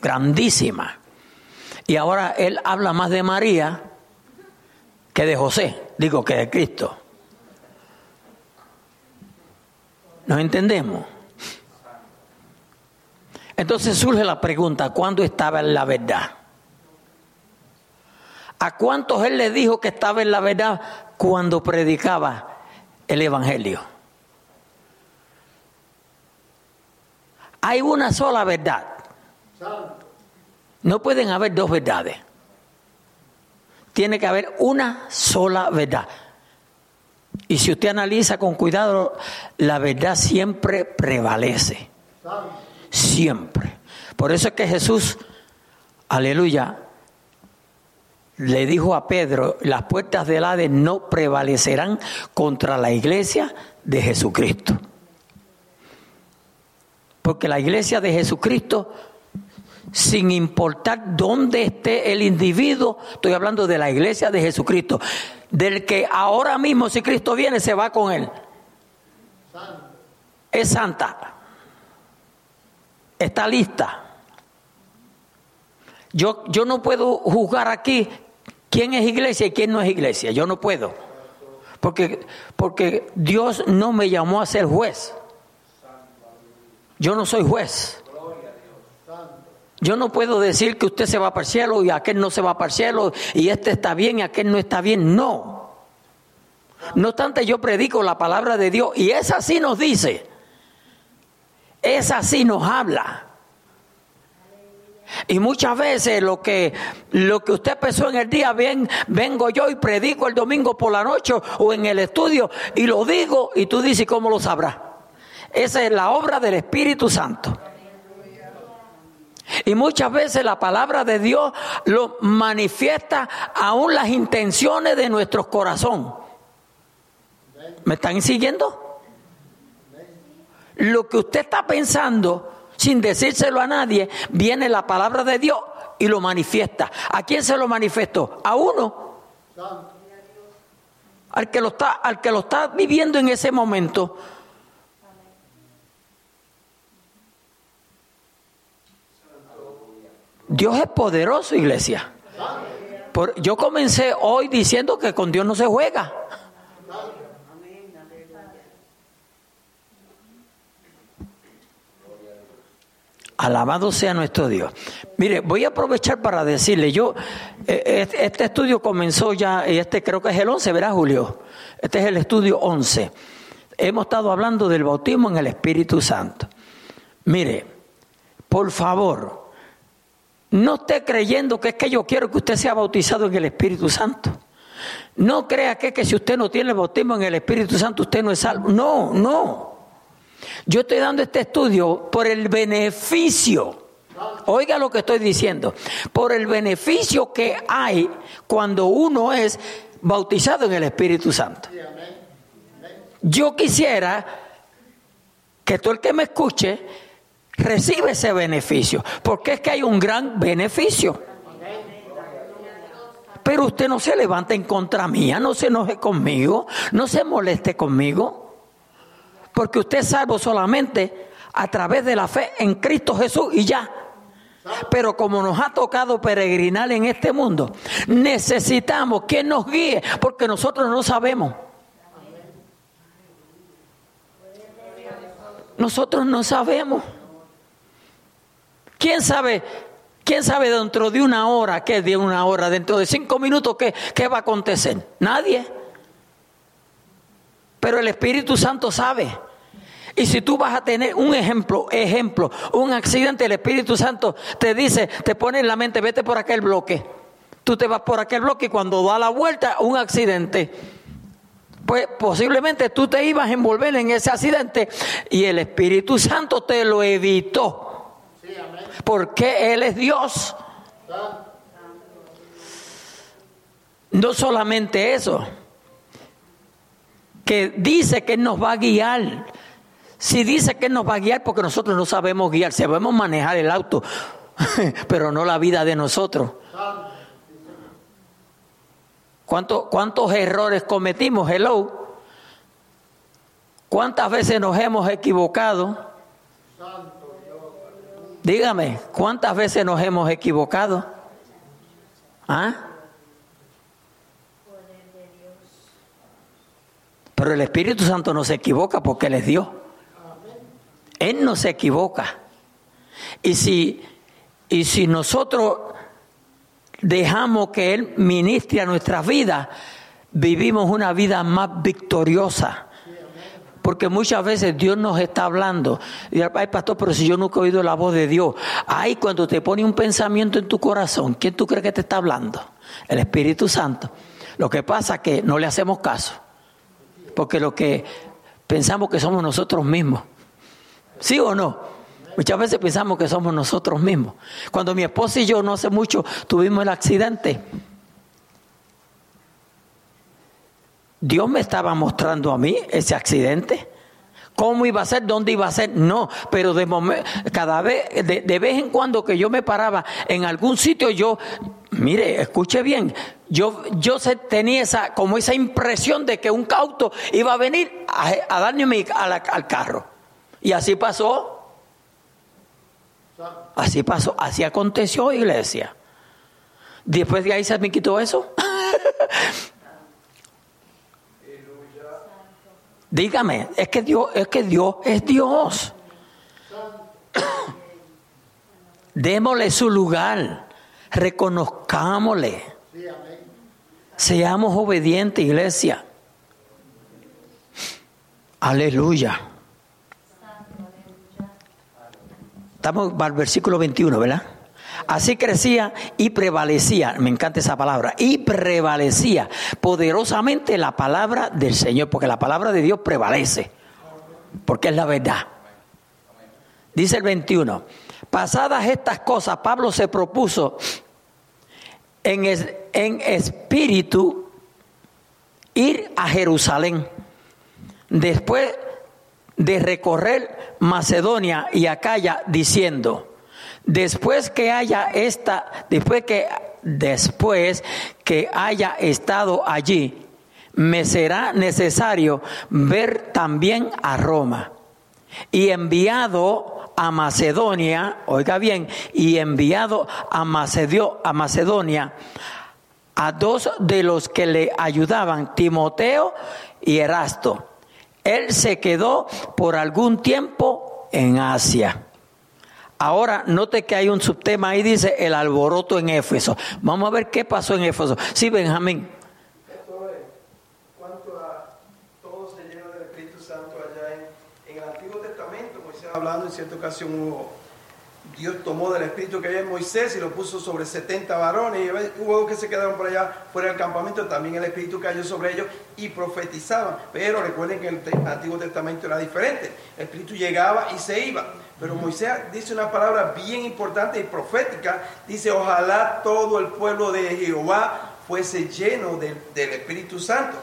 [0.00, 1.00] grandísima.
[1.88, 3.82] Y ahora él habla más de María
[5.18, 6.96] que de José, digo que de Cristo.
[10.28, 11.04] ¿Nos entendemos?
[13.56, 16.30] Entonces surge la pregunta, ¿cuándo estaba en la verdad?
[18.60, 20.80] ¿A cuántos él le dijo que estaba en la verdad
[21.16, 22.58] cuando predicaba
[23.08, 23.80] el Evangelio?
[27.60, 28.86] Hay una sola verdad.
[30.82, 32.27] No pueden haber dos verdades.
[33.98, 36.06] Tiene que haber una sola verdad.
[37.48, 39.18] Y si usted analiza con cuidado,
[39.56, 41.90] la verdad siempre prevalece.
[42.90, 43.76] Siempre.
[44.14, 45.18] Por eso es que Jesús,
[46.08, 46.78] aleluya,
[48.36, 51.98] le dijo a Pedro, las puertas del Hades no prevalecerán
[52.34, 54.78] contra la iglesia de Jesucristo.
[57.20, 58.94] Porque la iglesia de Jesucristo,
[59.92, 65.00] sin importar dónde esté el individuo, estoy hablando de la iglesia de Jesucristo,
[65.50, 68.28] del que ahora mismo si Cristo viene se va con él.
[70.50, 71.34] Es santa.
[73.18, 74.04] Está lista.
[76.12, 78.08] Yo, yo no puedo juzgar aquí
[78.70, 80.30] quién es iglesia y quién no es iglesia.
[80.30, 80.94] Yo no puedo.
[81.80, 85.14] Porque, porque Dios no me llamó a ser juez.
[86.98, 88.02] Yo no soy juez.
[89.80, 92.40] Yo no puedo decir que usted se va para el cielo y aquel no se
[92.40, 95.14] va para el cielo y este está bien y aquel no está bien.
[95.14, 95.70] No.
[96.94, 100.26] No obstante, yo predico la palabra de Dios y es así nos dice.
[101.80, 103.24] Es así nos habla.
[105.26, 106.72] Y muchas veces lo que,
[107.12, 110.92] lo que usted pensó en el día, bien, vengo yo y predico el domingo por
[110.92, 114.76] la noche o en el estudio y lo digo y tú dices cómo lo sabrás.
[115.52, 117.57] Esa es la obra del Espíritu Santo.
[119.68, 121.52] Y muchas veces la palabra de Dios
[121.84, 126.14] lo manifiesta aún las intenciones de nuestro corazón.
[127.84, 129.02] ¿Me están siguiendo?
[130.76, 135.58] Lo que usted está pensando sin decírselo a nadie, viene la palabra de Dios
[135.98, 136.90] y lo manifiesta.
[137.10, 138.40] ¿A quién se lo manifestó?
[138.44, 139.16] A uno.
[141.32, 144.16] Al que lo está, al que lo está viviendo en ese momento.
[150.58, 152.10] Dios es poderoso, iglesia.
[153.36, 156.12] yo comencé hoy diciendo que con Dios no se juega.
[163.36, 164.72] Alabado sea nuestro Dios.
[165.16, 167.14] Mire, voy a aprovechar para decirle, yo,
[167.64, 171.42] eh, este estudio comenzó ya, y este creo que es el 11, ¿verdad, Julio?
[171.80, 173.12] Este es el estudio 11.
[173.76, 176.48] Hemos estado hablando del bautismo en el Espíritu Santo.
[177.26, 177.64] Mire,
[178.48, 179.37] por favor,
[180.50, 183.88] no esté creyendo que es que yo quiero que usted sea bautizado en el Espíritu
[183.88, 184.30] Santo.
[185.16, 188.30] No crea que, que si usted no tiene bautismo en el Espíritu Santo, usted no
[188.30, 188.68] es salvo.
[188.68, 189.78] No, no.
[190.66, 193.88] Yo estoy dando este estudio por el beneficio.
[194.46, 195.74] Oiga lo que estoy diciendo.
[196.12, 198.08] Por el beneficio que hay
[198.46, 199.58] cuando uno es
[200.00, 201.68] bautizado en el Espíritu Santo.
[203.20, 204.24] Yo quisiera
[205.64, 206.80] que todo el que me escuche
[207.58, 211.22] reciba ese beneficio, porque es que hay un gran beneficio.
[213.42, 217.76] Pero usted no se levante en contra mía, no se enoje conmigo, no se moleste
[217.76, 218.48] conmigo
[219.58, 223.90] porque usted es salvo solamente a través de la fe en Cristo Jesús y ya.
[224.88, 227.72] Pero como nos ha tocado peregrinar en este mundo,
[228.06, 231.54] necesitamos que nos guíe, porque nosotros no sabemos.
[235.76, 237.02] Nosotros no sabemos.
[239.08, 239.62] ¿Quién sabe?
[240.22, 243.94] ¿Quién sabe dentro de una hora, qué de una hora, dentro de cinco minutos, qué,
[244.14, 244.98] qué va a acontecer?
[245.18, 245.66] Nadie.
[247.80, 249.34] Pero el Espíritu Santo sabe.
[250.14, 254.74] Y si tú vas a tener un ejemplo, ejemplo, un accidente, el Espíritu Santo te
[254.74, 257.02] dice, te pone en la mente, vete por aquel bloque.
[257.64, 260.70] Tú te vas por aquel bloque y cuando da la vuelta, un accidente.
[261.86, 264.86] Pues posiblemente tú te ibas a envolver en ese accidente
[265.30, 267.87] y el Espíritu Santo te lo evitó.
[269.04, 270.56] Porque Él es Dios.
[274.10, 275.46] No solamente eso,
[277.44, 279.46] que dice que nos va a guiar
[280.18, 283.70] si dice que nos va a guiar porque nosotros no sabemos guiar, sabemos manejar el
[283.70, 284.02] auto,
[285.08, 286.50] pero no la vida de nosotros.
[289.46, 291.48] ¿Cuántos, ¿Cuántos errores cometimos?
[291.48, 292.16] Hello.
[293.88, 296.06] ¿Cuántas veces nos hemos equivocado?
[298.48, 301.04] Dígame, ¿cuántas veces nos hemos equivocado?
[302.48, 302.74] ¿Ah?
[307.34, 309.68] Pero el Espíritu Santo no se equivoca porque Él es Dios.
[311.18, 312.38] Él no se equivoca.
[313.42, 314.02] Y si,
[314.70, 315.80] y si nosotros
[317.02, 319.68] dejamos que Él ministre a nuestras vidas,
[320.32, 322.87] vivimos una vida más victoriosa,
[323.88, 325.98] Porque muchas veces Dios nos está hablando.
[326.30, 328.54] Y ay, pastor, pero si yo nunca he oído la voz de Dios.
[328.86, 332.18] Ay, cuando te pone un pensamiento en tu corazón, ¿quién tú crees que te está
[332.18, 332.60] hablando?
[333.08, 334.10] El Espíritu Santo.
[334.58, 336.34] Lo que pasa es que no le hacemos caso.
[337.34, 338.04] Porque lo que
[338.66, 340.20] pensamos que somos nosotros mismos.
[341.18, 341.78] ¿Sí o no?
[342.36, 344.34] Muchas veces pensamos que somos nosotros mismos.
[344.70, 347.64] Cuando mi esposa y yo no hace mucho tuvimos el accidente,
[351.20, 353.88] Dios me estaba mostrando a mí ese accidente.
[354.54, 355.24] ¿Cómo iba a ser?
[355.24, 355.90] ¿Dónde iba a ser?
[355.90, 356.86] No, pero de
[357.52, 361.38] cada vez, de, vez en cuando que yo me paraba en algún sitio, yo,
[361.92, 363.14] mire, escuche bien,
[363.48, 368.32] yo, yo tenía esa, como esa impresión de que un cauto iba a venir a,
[368.48, 370.06] a darme al carro.
[370.60, 371.54] Y así pasó.
[373.76, 375.94] Así pasó, así aconteció, iglesia.
[377.04, 378.52] Después de ahí se me quitó eso.
[383.10, 385.94] Dígame, es que Dios, es que Dios es Dios.
[389.14, 390.68] Démosle su lugar,
[391.10, 392.62] reconozcámosle.
[394.16, 396.04] Seamos obedientes, iglesia.
[398.60, 399.40] Aleluya.
[402.74, 404.57] Estamos al versículo 21, ¿verdad?
[405.06, 409.48] Así crecía y prevalecía, me encanta esa palabra, y prevalecía
[409.80, 413.70] poderosamente la palabra del Señor, porque la palabra de Dios prevalece,
[414.64, 415.46] porque es la verdad.
[416.94, 417.84] Dice el 21,
[418.28, 420.78] pasadas estas cosas, Pablo se propuso
[422.24, 422.44] en,
[422.92, 424.50] en espíritu
[425.74, 427.08] ir a Jerusalén.
[428.10, 428.74] Después
[429.56, 433.27] de recorrer Macedonia y Acaya diciendo,
[433.88, 436.46] después que haya esta, después que
[436.82, 437.82] después
[438.22, 440.26] que haya estado allí,
[440.74, 444.72] me será necesario ver también a Roma.
[445.50, 452.12] Y enviado a Macedonia, oiga bien, y enviado a, Macedio, a Macedonia
[453.14, 456.34] a dos de los que le ayudaban, Timoteo
[456.80, 457.66] y Erasto.
[458.22, 462.07] Él se quedó por algún tiempo en Asia.
[462.98, 466.56] Ahora, note que hay un subtema ahí, dice el alboroto en Éfeso.
[466.82, 468.16] Vamos a ver qué pasó en Éfeso.
[468.34, 469.08] Sí, Benjamín.
[469.72, 470.16] Esto
[471.40, 471.78] a
[472.20, 476.52] todo se llena del Espíritu Santo allá en, en el Antiguo Testamento, Moisés hablando en
[476.52, 477.52] cierta ocasión hubo
[478.36, 482.20] Dios tomó del espíritu que había en Moisés y lo puso sobre 70 varones y
[482.20, 485.66] hubo que se quedaron por allá fuera del campamento, también el espíritu cayó sobre ellos
[485.96, 486.98] y profetizaban.
[487.12, 491.46] Pero recuerden que el Antiguo Testamento era diferente, el espíritu llegaba y se iba.
[491.80, 497.36] Pero Moisés dice una palabra bien importante y profética, dice, ojalá todo el pueblo de
[497.36, 500.58] Jehová fuese lleno del Espíritu Santo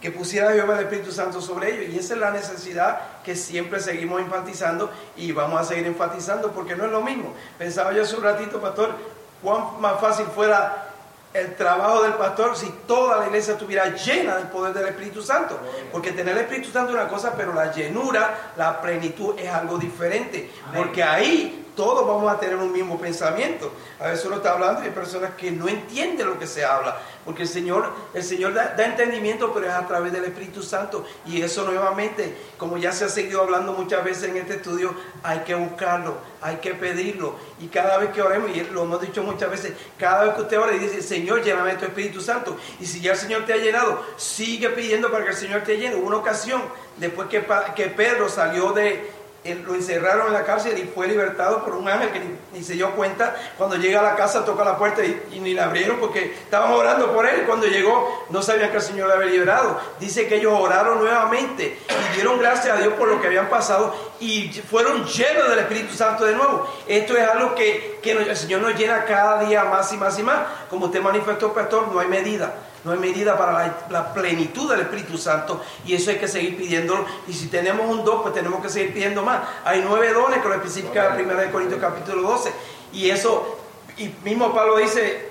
[0.00, 1.94] que pusiera Jehová el Espíritu Santo sobre ellos.
[1.94, 6.74] Y esa es la necesidad que siempre seguimos enfatizando y vamos a seguir enfatizando porque
[6.74, 7.34] no es lo mismo.
[7.58, 8.94] Pensaba yo hace un ratito, pastor,
[9.42, 10.89] cuán más fácil fuera
[11.32, 15.58] el trabajo del pastor si toda la iglesia estuviera llena del poder del Espíritu Santo.
[15.92, 19.78] Porque tener el Espíritu Santo es una cosa, pero la llenura, la plenitud es algo
[19.78, 20.50] diferente.
[20.74, 23.72] Porque ahí todos vamos a tener un mismo pensamiento.
[23.98, 27.00] A veces uno está hablando y hay personas que no entienden lo que se habla,
[27.24, 31.06] porque el Señor, el Señor da, entendimiento, pero es a través del Espíritu Santo.
[31.24, 35.38] Y eso nuevamente, como ya se ha seguido hablando muchas veces en este estudio, hay
[35.38, 37.36] que buscarlo, hay que pedirlo.
[37.58, 40.60] Y cada vez que oremos, y lo hemos dicho muchas veces, cada vez que usted
[40.60, 42.58] ora y dice, Señor, lléname tu Espíritu Santo.
[42.78, 45.78] Y si ya el Señor te ha llenado, sigue pidiendo para que el Señor te
[45.78, 45.94] llene.
[45.94, 46.60] Una ocasión,
[46.98, 51.88] después que Pedro salió de lo encerraron en la cárcel y fue libertado por un
[51.88, 52.20] ángel que
[52.52, 53.34] ni, se dio cuenta.
[53.56, 57.12] Cuando llega a la casa toca la puerta y, ni la abrieron porque estaban orando
[57.12, 57.44] por él.
[57.46, 59.80] Cuando llegó no sabían que el Señor le había liberado.
[59.98, 63.94] Dice que ellos oraron nuevamente y dieron gracias a Dios por lo que habían pasado
[64.20, 66.68] y fueron llenos del Espíritu Santo de nuevo.
[66.86, 70.40] Esto es algo que, el Señor nos llena cada día más y más y más.
[70.68, 72.54] Como usted manifestó, pastor, no hay medida.
[72.84, 77.04] No hay medida para la, plenitud del Espíritu Santo y eso hay que seguir pidiéndolo.
[77.28, 79.40] Y si tenemos un don, pues tenemos que seguir pidiendo más.
[79.64, 82.52] Hay nueve dones que lo especifica 1 Corintios capítulo 12.
[82.92, 83.58] Y eso,
[83.96, 85.29] y mismo Pablo dice,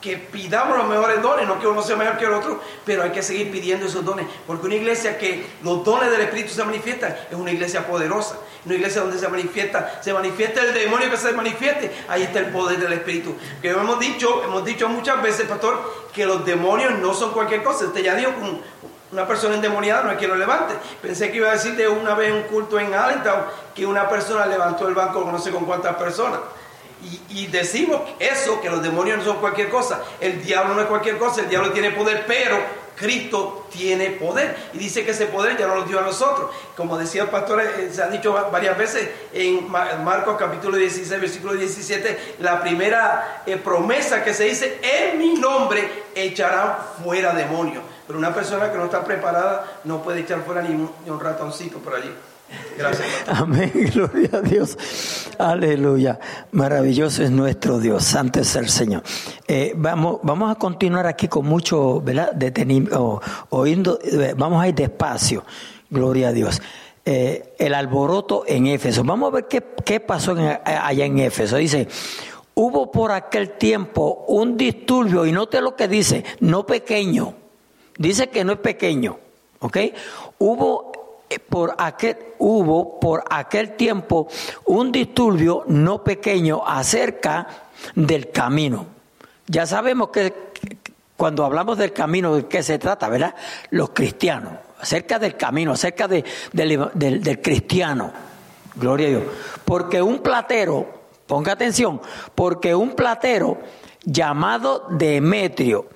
[0.00, 3.10] que pidamos los mejores dones, no que uno sea mejor que el otro, pero hay
[3.10, 7.16] que seguir pidiendo esos dones, porque una iglesia que los dones del Espíritu se manifiestan
[7.28, 11.32] es una iglesia poderosa, una iglesia donde se manifiesta, se manifiesta el demonio que se
[11.32, 13.34] manifieste, ahí está el poder del Espíritu.
[13.60, 17.86] Que hemos dicho, hemos dicho muchas veces, pastor, que los demonios no son cualquier cosa.
[17.86, 18.32] Usted ya dijo
[19.10, 20.74] una persona endemoniada no es que lo levante.
[21.00, 23.44] Pensé que iba a decir de una vez un culto en Allentown
[23.74, 26.40] que una persona levantó el banco no sé con cuántas personas.
[27.30, 30.02] Y, decimos eso, que los demonios no son cualquier cosa.
[30.20, 32.58] El diablo no es cualquier cosa, el diablo tiene poder, pero
[32.96, 34.56] Cristo tiene poder.
[34.72, 36.50] Y dice que ese poder ya no lo dio a nosotros.
[36.76, 41.54] Como decía el pastor, eh, se ha dicho varias veces en Marcos capítulo 16, versículo
[41.54, 47.84] 17, la primera eh, promesa que se dice, en mi nombre echarán fuera demonios.
[48.06, 51.94] Pero una persona que no está preparada no puede echar fuera ni un ratoncito por
[51.94, 52.12] allí.
[52.76, 53.06] Gracias.
[53.26, 54.76] Amén, gloria a Dios.
[55.38, 56.18] Aleluya.
[56.52, 59.02] Maravilloso es nuestro Dios, santo es el Señor.
[59.46, 62.32] Eh, vamos, vamos a continuar aquí con mucho, ¿verdad?
[62.32, 63.20] Detenimiento,
[63.50, 65.44] oíndo, eh, vamos a ir despacio.
[65.90, 66.60] Gloria a Dios.
[67.04, 69.02] Eh, el alboroto en Éfeso.
[69.02, 71.56] Vamos a ver qué, qué pasó allá en Éfeso.
[71.56, 71.88] Dice,
[72.54, 77.34] hubo por aquel tiempo un disturbio, y note lo que dice, no pequeño.
[77.96, 79.18] Dice que no es pequeño.
[79.60, 79.78] ¿Ok?
[80.38, 80.92] Hubo
[81.48, 84.28] por aquel, hubo por aquel tiempo
[84.64, 87.46] un disturbio no pequeño acerca
[87.94, 88.86] del camino.
[89.46, 90.32] Ya sabemos que
[91.16, 93.34] cuando hablamos del camino, ¿de qué se trata, verdad?
[93.70, 98.12] Los cristianos, acerca del camino, acerca del, del cristiano.
[98.76, 99.24] Gloria a Dios.
[99.64, 100.86] Porque un platero,
[101.26, 102.00] ponga atención,
[102.34, 103.58] porque un platero
[104.04, 105.88] llamado Demetrio,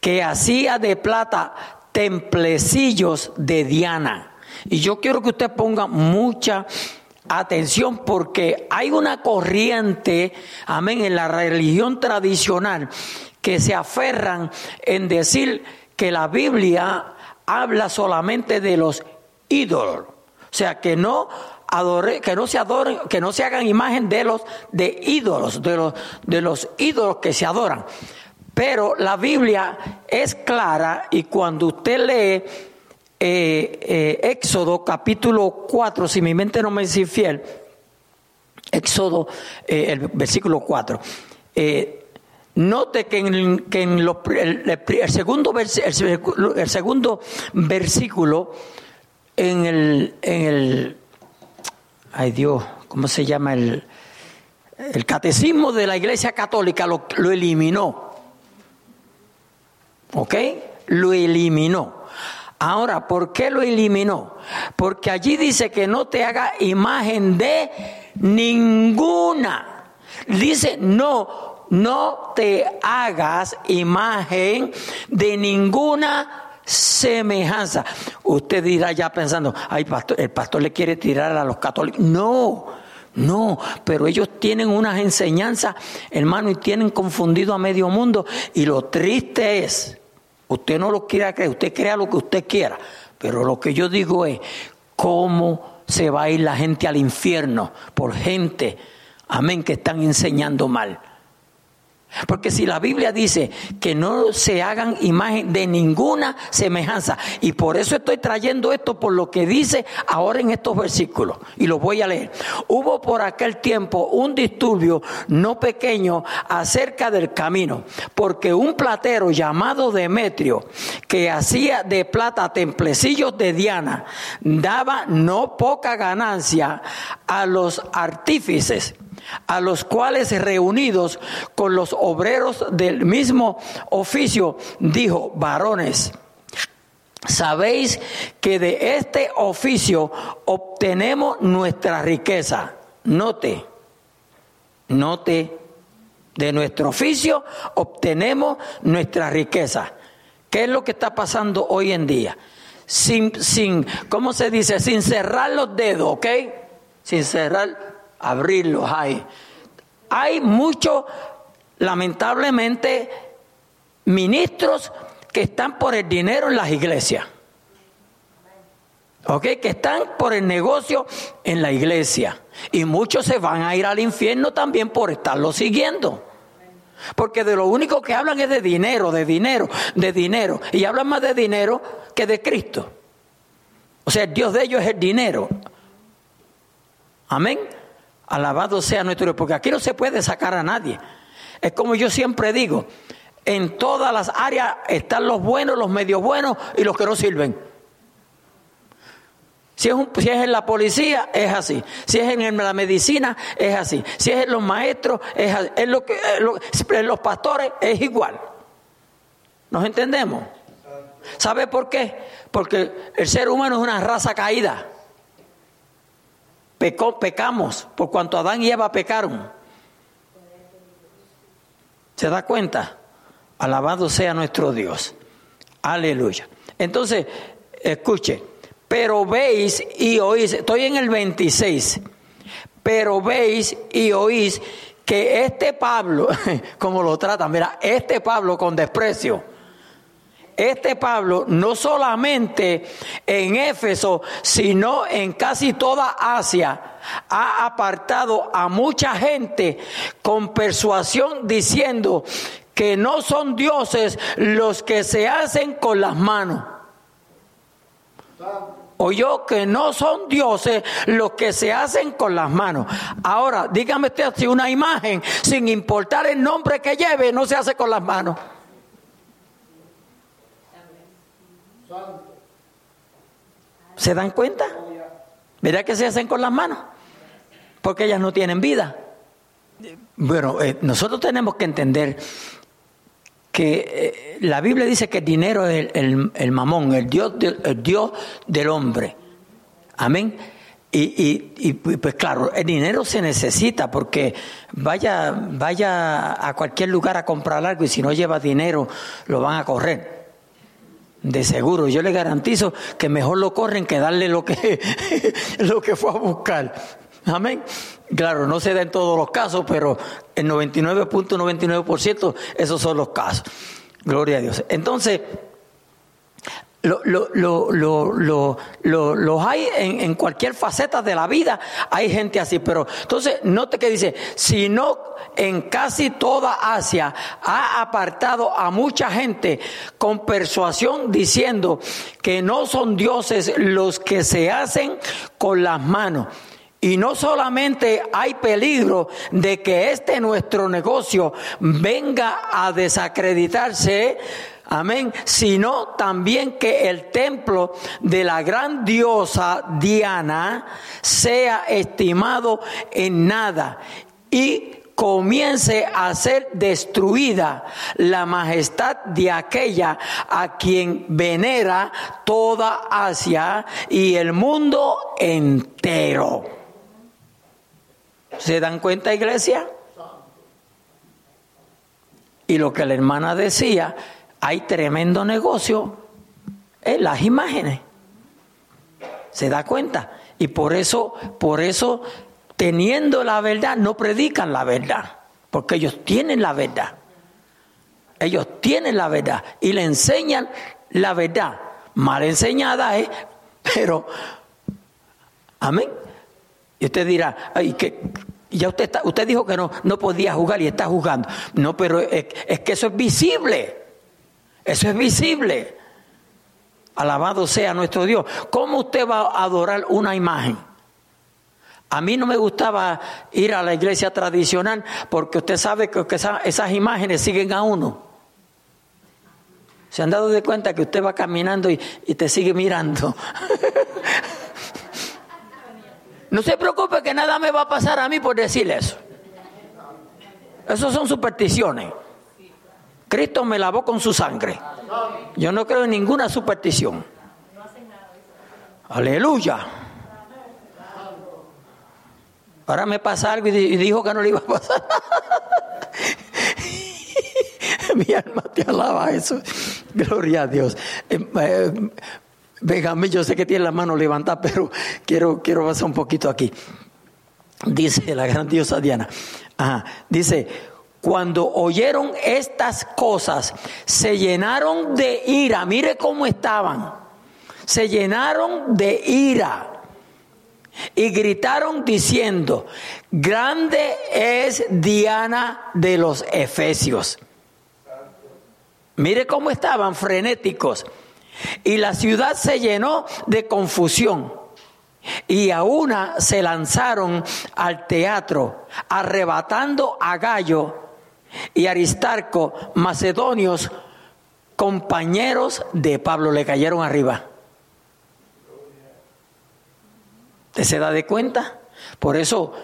[0.00, 1.54] que hacía de plata
[1.92, 4.35] templecillos de Diana,
[4.68, 6.66] y yo quiero que usted ponga mucha
[7.28, 10.32] atención porque hay una corriente,
[10.66, 12.88] amén, en la religión tradicional
[13.40, 14.50] que se aferran
[14.82, 15.64] en decir
[15.94, 17.14] que la Biblia
[17.46, 19.02] habla solamente de los
[19.48, 20.06] ídolos.
[20.08, 21.28] O sea, que no
[22.22, 24.42] que no se adoren, que no se hagan imagen de los
[24.72, 25.94] de ídolos, de los
[26.24, 27.84] de los ídolos que se adoran.
[28.54, 32.44] Pero la Biblia es clara y cuando usted lee
[33.18, 37.42] eh, eh, Éxodo capítulo 4, si mi mente no me es infiel,
[38.70, 39.26] Éxodo,
[39.66, 41.00] eh, el versículo 4.
[42.56, 47.20] note que en, que en el, segundo el, segundo
[47.54, 48.52] versículo,
[49.34, 50.96] en el, en el,
[52.12, 53.54] ay Dios, ¿cómo se llama?
[53.54, 53.82] El,
[54.76, 58.10] el catecismo de la Iglesia Católica lo, lo eliminó.
[60.12, 60.34] ¿Ok?
[60.88, 61.95] Lo eliminó.
[62.58, 64.34] Ahora, ¿por qué lo eliminó?
[64.76, 67.70] Porque allí dice que no te haga imagen de
[68.14, 69.92] ninguna.
[70.26, 74.72] Dice, no, no te hagas imagen
[75.08, 77.84] de ninguna semejanza.
[78.22, 82.00] Usted dirá ya pensando, ay, pastor, el pastor le quiere tirar a los católicos.
[82.00, 82.66] No,
[83.16, 85.74] no, pero ellos tienen unas enseñanzas,
[86.10, 88.24] hermano, y tienen confundido a medio mundo.
[88.54, 89.98] Y lo triste es
[90.48, 92.78] Usted no lo quiera creer, usted crea lo que usted quiera.
[93.18, 94.40] Pero lo que yo digo es,
[94.94, 98.76] ¿cómo se va a ir la gente al infierno por gente,
[99.28, 101.00] amén, que están enseñando mal?
[102.26, 103.50] Porque si la Biblia dice
[103.80, 109.12] que no se hagan imagen de ninguna semejanza, y por eso estoy trayendo esto por
[109.12, 112.32] lo que dice ahora en estos versículos, y lo voy a leer.
[112.68, 119.90] Hubo por aquel tiempo un disturbio no pequeño acerca del camino, porque un platero llamado
[119.92, 120.66] Demetrio,
[121.08, 124.04] que hacía de plata templecillos de Diana,
[124.40, 126.82] daba no poca ganancia
[127.26, 128.94] a los artífices
[129.46, 131.18] a los cuales reunidos
[131.54, 133.58] con los obreros del mismo
[133.90, 136.12] oficio, dijo, varones,
[137.26, 138.00] sabéis
[138.40, 140.10] que de este oficio
[140.44, 142.74] obtenemos nuestra riqueza.
[143.04, 143.64] Note,
[144.88, 145.58] note,
[146.36, 149.92] de nuestro oficio obtenemos nuestra riqueza.
[150.50, 152.36] ¿Qué es lo que está pasando hoy en día?
[152.84, 154.78] Sin, sin, ¿cómo se dice?
[154.78, 156.26] Sin cerrar los dedos, ¿ok?
[157.02, 157.85] Sin cerrar
[158.18, 159.24] abrirlos hay.
[160.08, 161.04] Hay muchos,
[161.78, 163.10] lamentablemente,
[164.04, 164.92] ministros
[165.32, 167.26] que están por el dinero en las iglesias.
[169.28, 169.42] ¿Ok?
[169.60, 171.06] Que están por el negocio
[171.42, 172.40] en la iglesia.
[172.70, 176.24] Y muchos se van a ir al infierno también por estarlo siguiendo.
[177.14, 180.60] Porque de lo único que hablan es de dinero, de dinero, de dinero.
[180.72, 181.82] Y hablan más de dinero
[182.14, 182.90] que de Cristo.
[184.04, 185.48] O sea, el Dios de ellos es el dinero.
[187.28, 187.58] Amén.
[188.26, 190.98] Alabado sea nuestro Dios, porque aquí no se puede sacar a nadie.
[191.60, 192.86] Es como yo siempre digo,
[193.44, 197.56] en todas las áreas están los buenos, los medios buenos y los que no sirven.
[199.76, 201.84] Si es, si es en la policía, es así.
[202.06, 204.02] Si es en la medicina, es así.
[204.16, 205.86] Si es en los maestros, es así.
[205.86, 206.18] Lo que,
[206.90, 208.40] en los pastores, es igual.
[209.70, 210.42] ¿Nos entendemos?
[211.36, 212.16] ¿Sabe por qué?
[212.50, 214.86] Porque el ser humano es una raza caída
[216.78, 219.50] pecamos por cuanto Adán y Eva pecaron.
[222.16, 222.98] ¿Se da cuenta?
[223.58, 225.14] Alabado sea nuestro Dios.
[225.82, 226.48] Aleluya.
[226.78, 227.26] Entonces,
[227.80, 228.42] escuche,
[228.88, 232.00] pero veis y oís, estoy en el 26,
[232.82, 234.60] pero veis y oís
[235.04, 236.28] que este Pablo,
[236.78, 239.42] como lo trata, mira, este Pablo con desprecio,
[240.56, 242.86] este Pablo no solamente
[243.26, 246.96] en Éfeso, sino en casi toda Asia,
[247.28, 249.78] ha apartado a mucha gente
[250.22, 252.24] con persuasión diciendo
[252.74, 256.62] que no son dioses los que se hacen con las manos.
[258.98, 262.86] Oyó que no son dioses los que se hacen con las manos.
[263.22, 267.74] Ahora, dígame usted si una imagen, sin importar el nombre que lleve, no se hace
[267.74, 268.36] con las manos.
[273.96, 274.64] ¿Se dan cuenta?
[275.60, 276.78] ¿Verdad que se hacen con las manos?
[277.80, 278.96] Porque ellas no tienen vida.
[280.16, 282.16] Bueno, eh, nosotros tenemos que entender
[283.52, 288.12] que eh, la Biblia dice que el dinero es el, mamón, el Dios, el Dios
[288.46, 289.16] del hombre.
[289.96, 290.36] Amén.
[290.92, 294.34] Y, y, pues claro, el dinero se necesita porque
[294.72, 298.88] vaya, vaya a cualquier lugar a comprar algo y si no lleva dinero
[299.26, 300.15] lo van a correr.
[301.26, 304.80] De seguro, yo le garantizo que mejor lo corren que darle lo que,
[305.58, 306.72] lo que fue a buscar.
[307.24, 307.64] Amén.
[308.14, 309.98] Claro, no se da en todos los casos, pero
[310.36, 313.42] el 99.99% esos son los casos.
[314.04, 314.64] Gloria a Dios.
[314.68, 315.20] Entonces,
[316.86, 318.56] lo, lo,
[319.14, 321.58] los hay en, cualquier faceta de la vida,
[321.90, 324.98] hay gente así, pero entonces note que dice, si no
[325.36, 327.12] en casi toda Asia
[327.42, 329.58] ha apartado a mucha gente
[329.98, 331.80] con persuasión diciendo
[332.22, 334.98] que no son dioses los que se hacen
[335.38, 336.28] con las manos.
[336.80, 344.18] Y no solamente hay peligro de que este nuestro negocio venga a desacreditarse,
[344.68, 345.12] Amén.
[345.24, 350.66] Sino también que el templo de la gran diosa Diana
[351.00, 352.60] sea estimado
[352.90, 353.78] en nada
[354.30, 359.98] y comience a ser destruida la majestad de aquella
[360.28, 361.92] a quien venera
[362.24, 366.44] toda Asia y el mundo entero.
[368.38, 369.68] ¿Se dan cuenta, iglesia?
[372.48, 373.94] Y lo que la hermana decía,
[374.46, 375.96] hay tremendo negocio
[376.80, 377.80] en las imágenes.
[379.32, 380.12] ¿Se da cuenta?
[380.38, 382.02] Y por eso, por eso,
[382.54, 385.18] teniendo la verdad, no predican la verdad,
[385.50, 386.94] porque ellos tienen la verdad.
[388.20, 390.48] Ellos tienen la verdad y le enseñan
[390.90, 391.58] la verdad.
[391.94, 393.10] Mal enseñada es,
[393.74, 394.06] pero,
[395.58, 395.88] amén.
[396.78, 397.98] Y usted dirá, ay, que
[398.50, 401.28] ya usted, está, usted dijo que no, no podía jugar y está jugando.
[401.54, 403.85] No, pero es que eso es visible.
[404.66, 405.78] Eso es visible.
[406.96, 408.26] Alabado sea nuestro Dios.
[408.50, 410.58] ¿Cómo usted va a adorar una imagen?
[411.88, 413.00] A mí no me gustaba
[413.30, 418.02] ir a la iglesia tradicional porque usted sabe que esas, imágenes siguen a uno.
[419.88, 423.14] Se han dado de cuenta que usted va caminando y, te sigue mirando.
[426.30, 428.96] no se preocupe que nada me va a pasar a mí por decirle eso.
[430.68, 431.92] Esas son supersticiones.
[433.08, 434.58] Cristo me lavó con su sangre.
[435.36, 437.04] Yo no creo en ninguna superstición.
[438.88, 439.66] Aleluya.
[442.66, 444.84] Ahora me pasa algo y dijo que no le iba a pasar.
[447.94, 449.40] Mi alma te alaba eso.
[449.94, 450.76] Gloria a Dios.
[451.08, 451.90] Eh, eh,
[452.60, 454.70] Benjamín, yo sé que tiene la mano levantada, pero
[455.04, 456.52] quiero, quiero pasar un poquito aquí.
[457.64, 459.08] Dice la gran diosa Diana.
[459.56, 459.84] Ajá.
[460.08, 460.46] Dice,
[461.06, 463.54] cuando oyeron estas cosas,
[463.84, 465.64] se llenaron de ira.
[465.64, 466.94] Mire cómo estaban.
[467.64, 469.82] Se llenaron de ira.
[470.96, 472.66] Y gritaron diciendo,
[473.12, 477.20] grande es Diana de los Efesios.
[478.96, 480.86] Mire cómo estaban frenéticos.
[481.62, 484.32] Y la ciudad se llenó de confusión.
[485.28, 487.22] Y a una se lanzaron
[487.54, 490.85] al teatro, arrebatando a Gallo
[491.54, 493.70] y Aristarco, macedonios,
[494.56, 497.24] compañeros de Pablo, le cayeron arriba.
[500.52, 501.60] ¿Te se da de cuenta?
[501.98, 502.54] Por eso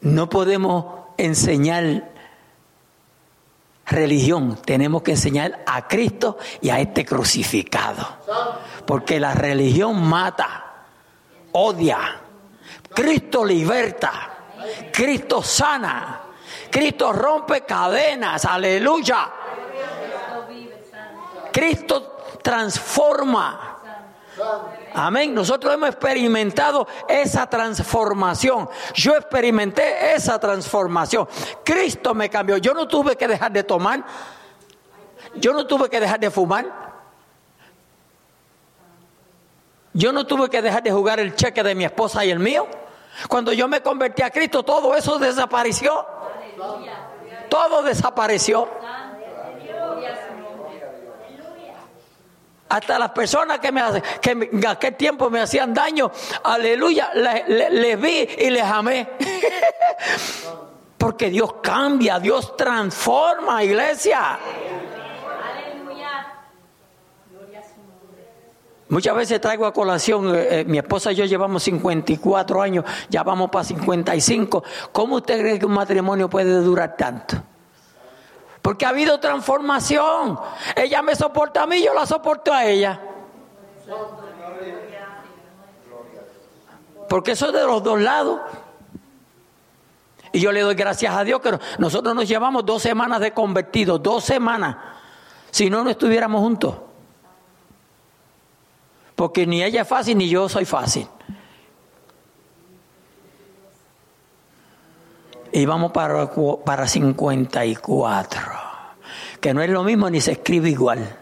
[0.00, 2.10] no podemos enseñar
[3.84, 8.06] religión, tenemos que enseñar a Cristo y a este crucificado.
[8.86, 10.84] Porque la religión mata,
[11.52, 12.20] odia.
[12.94, 14.30] Cristo liberta,
[14.92, 16.20] Cristo sana.
[16.72, 19.30] Cristo rompe cadenas, aleluya.
[21.52, 23.78] Cristo transforma.
[24.94, 25.34] Amén.
[25.34, 28.70] Nosotros hemos experimentado esa transformación.
[28.94, 31.28] Yo experimenté esa transformación.
[31.62, 32.56] Cristo me cambió.
[32.56, 34.02] Yo no tuve que dejar de tomar.
[35.34, 36.64] Yo no tuve que dejar de fumar.
[39.92, 42.66] Yo no tuve que dejar de jugar el cheque de mi esposa y el mío.
[43.28, 46.21] Cuando yo me convertí a Cristo, todo eso desapareció.
[47.48, 48.68] Todo desapareció.
[52.68, 53.82] Hasta las personas que, me,
[54.22, 56.10] que en aquel tiempo me hacían daño,
[56.42, 59.10] aleluya, les, vi y les amé.
[60.96, 64.38] Porque Dios cambia, Dios transforma, iglesia.
[68.92, 73.22] Muchas veces traigo a colación, eh, eh, mi esposa y yo llevamos 54 años, ya
[73.22, 74.62] vamos para 55.
[74.92, 77.42] ¿Cómo usted cree que un matrimonio puede durar tanto?
[78.60, 80.38] Porque ha habido transformación.
[80.76, 83.00] Ella me soporta a mí, yo la soporto a ella.
[87.08, 88.42] Porque eso es de los dos lados.
[90.32, 94.02] Y yo le doy gracias a Dios que nosotros nos llevamos dos semanas de convertidos,
[94.02, 94.76] dos semanas.
[95.50, 96.74] Si no, no estuviéramos juntos
[99.14, 101.06] porque ni ella es fácil ni yo soy fácil.
[105.52, 106.30] Y vamos para,
[106.64, 108.42] para 54,
[109.38, 111.18] que no es lo mismo ni se escribe igual.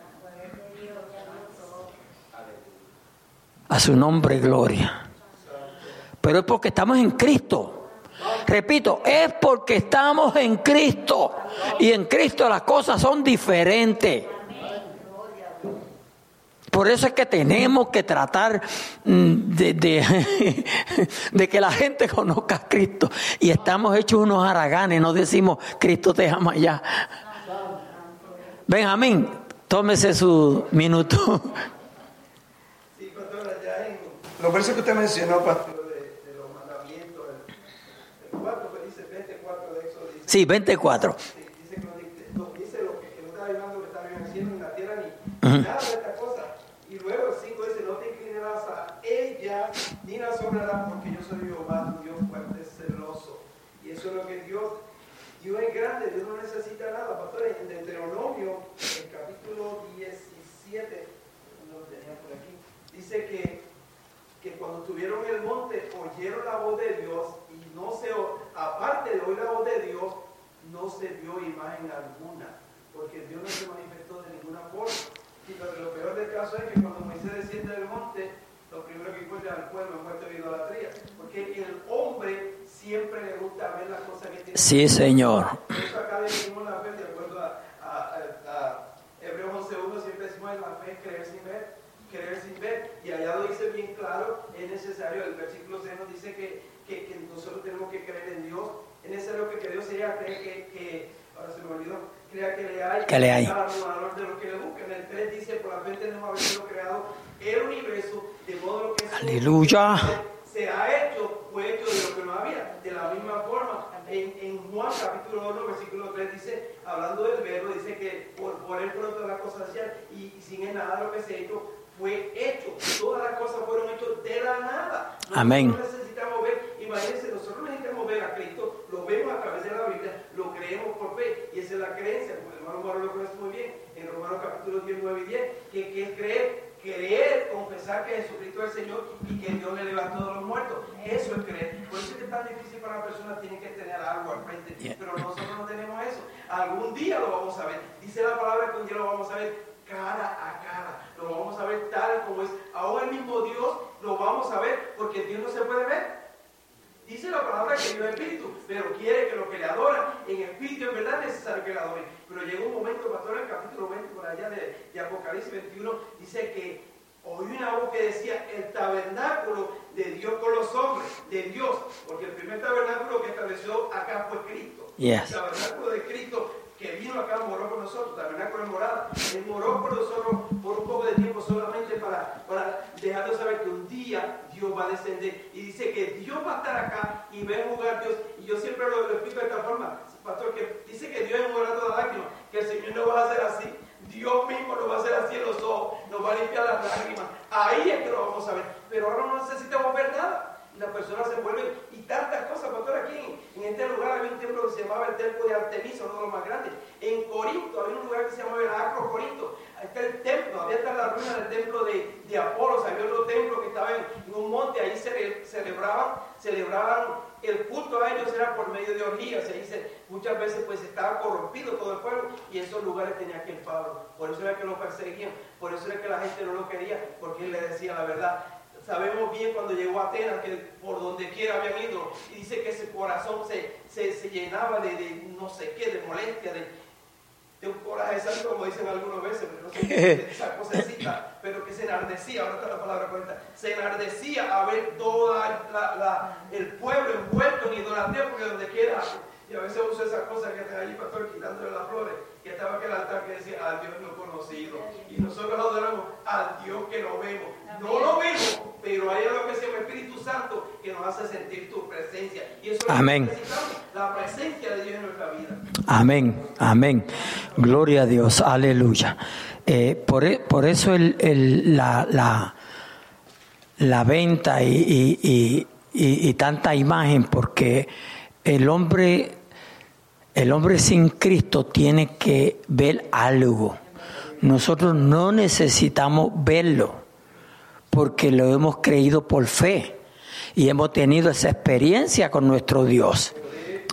[3.68, 5.10] A su nombre, gloria.
[6.20, 7.88] Pero es porque estamos en Cristo.
[8.46, 11.34] Repito, es porque estamos en Cristo.
[11.78, 14.24] Y en Cristo las cosas son diferentes.
[16.80, 18.62] Por eso es que tenemos que tratar
[19.04, 19.74] mm, de,
[21.32, 23.10] de, que la gente conozca a Cristo.
[23.38, 26.82] Y estamos hechos unos haraganes, no decimos Cristo te ama ya.
[28.66, 29.28] Benjamín,
[29.68, 31.18] tómese su minuto.
[32.98, 33.98] Sí, pastor, allá en
[34.42, 37.26] los versos que usted mencionó, pastor, de, los mandamientos,
[38.32, 39.98] el, 4, que dice 24 de eso.
[40.14, 41.12] Dice, sí, 24.
[41.12, 41.34] Dice,
[41.68, 41.76] dice,
[42.58, 44.94] dice lo que, no está ayudando, que está haciendo en la tierra,
[45.42, 45.78] ni nada
[50.04, 53.40] ni la sobrará porque yo soy Jehová, tu Dios fuerte, celoso.
[53.84, 54.72] Y eso es lo que Dios,
[55.42, 57.18] Dios es grande, Dios no necesita nada.
[57.18, 61.06] Pastor, en Deuteronomio, el capítulo 17,
[61.72, 62.54] lo tenía por aquí,
[62.92, 63.62] dice que,
[64.42, 68.10] que cuando estuvieron en el monte oyeron la voz de Dios y no se,
[68.54, 70.14] aparte de oír la voz de Dios,
[70.72, 72.58] no se vio imagen alguna,
[72.94, 74.92] porque Dios no se manifestó de ninguna forma.
[75.48, 78.30] Y lo, lo peor del caso es que cuando Moisés desciende del monte,
[78.70, 80.90] lo primero que encuentra al pueblo muerto de idolatría.
[81.16, 84.58] Porque el hombre siempre le gusta ver las cosas que tiene.
[84.58, 85.58] Sí, Señor.
[85.66, 88.86] Por eso acá decimos la fe, de acuerdo a, a, a,
[89.20, 91.74] Hebreos 11.1, siempre decimos la fe creer sin ver,
[92.10, 92.92] creer sin ver.
[93.04, 97.06] Y allá lo dice bien claro, es necesario, el versículo 6 nos dice que, que,
[97.06, 98.70] que nosotros tenemos que creer en Dios.
[99.02, 100.26] Es necesario que, que Dios sea, que,
[100.72, 101.96] que, ahora se me olvidó,
[102.30, 103.46] crea que le hay, que le hay.
[103.46, 104.92] valor de lo que le busquen.
[104.92, 107.04] El 3 dice, por la fe tenemos habido creado
[107.40, 109.96] el universo, de modo que Aleluya.
[110.44, 112.78] Se, ha hecho, fue hecho de lo que no había.
[112.82, 117.72] De la misma forma, en, en Juan capítulo 1, versículo 3 dice, hablando del verbo,
[117.74, 121.12] dice que por, por él pronto las cosas hacían y, y sin él nada lo
[121.12, 122.76] que se ha hecho fue hecho.
[123.00, 125.16] Todas las cosas fueron hechas de la nada.
[125.18, 125.76] Nosotros Amén.
[125.78, 130.52] necesitamos ver, nosotros necesitamos ver a Cristo, lo vemos a través de la Biblia, lo
[130.54, 133.74] creemos por fe, y esa es la creencia, el hermano Mauro lo conoce muy bien,
[133.96, 138.64] en Romanos capítulo 10, 9 y 10, que, que es creer creer, confesar que Jesucristo
[138.64, 140.78] es el Señor y que Dios le levantó de los muertos.
[141.04, 141.86] Eso es creer.
[141.88, 144.44] Por eso es que es tan difícil para la persona, tiene que tener algo al
[144.44, 144.76] frente.
[144.98, 146.20] Pero nosotros no tenemos eso.
[146.48, 147.80] Algún día lo vamos a ver.
[148.00, 151.08] Dice la palabra que un día lo vamos a ver cara a cara.
[151.18, 152.50] Lo vamos a ver tal como es.
[153.02, 156.19] El mismo Dios lo vamos a ver porque Dios no se puede ver.
[157.10, 160.42] Dice la palabra que Dios es espíritu, pero quiere que los que le adoran en
[160.42, 162.04] espíritu en verdad es necesario que le adoren.
[162.28, 165.92] Pero llegó un momento, pastor, en el capítulo 20 por allá de, de Apocalipsis 21,
[166.20, 166.84] dice que
[167.24, 172.26] oí una voz que decía el tabernáculo de Dios con los hombres, de Dios, porque
[172.26, 174.86] el primer tabernáculo que estableció acá fue Cristo.
[174.96, 175.32] Yes.
[175.32, 179.82] El tabernáculo de Cristo que vino acá, moró con nosotros, tabernáculo de morada, él moró
[179.82, 184.48] con nosotros por un poco de tiempo solamente para, para dejarnos saber que un día
[184.60, 185.48] Dios va a descender.
[185.54, 188.14] Y dice que Dios va a estar acá y va a jugar Dios.
[188.38, 191.46] Y yo siempre lo, lo explico de esta forma, pastor, que dice que Dios es
[191.46, 193.74] un orato de lágrimas, que el Señor no va a hacer así.
[194.08, 196.84] Dios mismo lo va a hacer así en los ojos, nos va a limpiar las
[196.84, 197.24] lágrimas.
[197.50, 198.64] Ahí es que lo vamos a ver.
[198.90, 200.50] Pero ahora no necesitamos ver nada
[200.80, 204.66] las personas se vuelven y tantas cosas, pastor, aquí en, este lugar había un templo
[204.66, 206.72] que se llamaba el templo de Artemisa, uno de los más grandes.
[207.00, 209.58] En Corinto había un lugar que se llamaba el Acro Corinto.
[209.82, 213.60] Está el templo, había está la ruina del templo de, de Apolo, había otro templo
[213.60, 218.68] que estaba en, un monte, ahí se celebraban, celebraban el culto a ellos era por
[218.68, 222.84] medio de orgías, se dice, muchas veces pues estaba corrompido todo el pueblo y esos
[222.84, 226.08] lugares tenía que el Pablo, por eso era que lo perseguían, por eso era que
[226.08, 228.44] la gente no lo quería, porque él le decía la verdad.
[228.84, 232.70] Sabemos bien cuando llegó a Atenas que por donde quiera habían ido y dice que
[232.70, 236.66] ese corazón se, se, llenaba de, de, no sé qué, de molestia, de,
[237.60, 241.72] de un coraje santo, como dicen algunas veces, pero no sé esa cosecita, pero que
[241.72, 245.42] se enardecía, ahora está la palabra cuenta, se enardecía a ver todo
[246.52, 249.02] el pueblo envuelto en idolatría, porque donde quiera,
[249.50, 252.76] y a veces uso esas cosas que están allí, pastor, quitándole las flores, que estaba
[252.76, 254.78] aquel altar que decía al Dios no conocido,
[255.10, 259.56] y nosotros adoramos al Dios que no vemos, no lo vemos, pero hay algo que
[259.56, 262.44] se llama Espíritu Santo que nos hace sentir tu presencia.
[262.62, 263.28] Y eso Amén.
[263.30, 263.38] es
[263.92, 265.56] la presencia de Dios en nuestra vida.
[265.86, 267.04] Amén, amén.
[267.56, 269.16] Gloria a Dios, aleluya.
[269.66, 272.54] Eh, por, e, por, eso el, el, la, la,
[273.78, 277.88] la, venta y, y, y, y, tanta imagen, porque
[278.44, 279.39] el hombre,
[280.34, 283.76] el hombre sin Cristo tiene que ver algo.
[284.40, 286.94] Nosotros no necesitamos verlo
[287.90, 289.96] porque lo hemos creído por fe
[290.54, 293.34] y hemos tenido esa experiencia con nuestro Dios.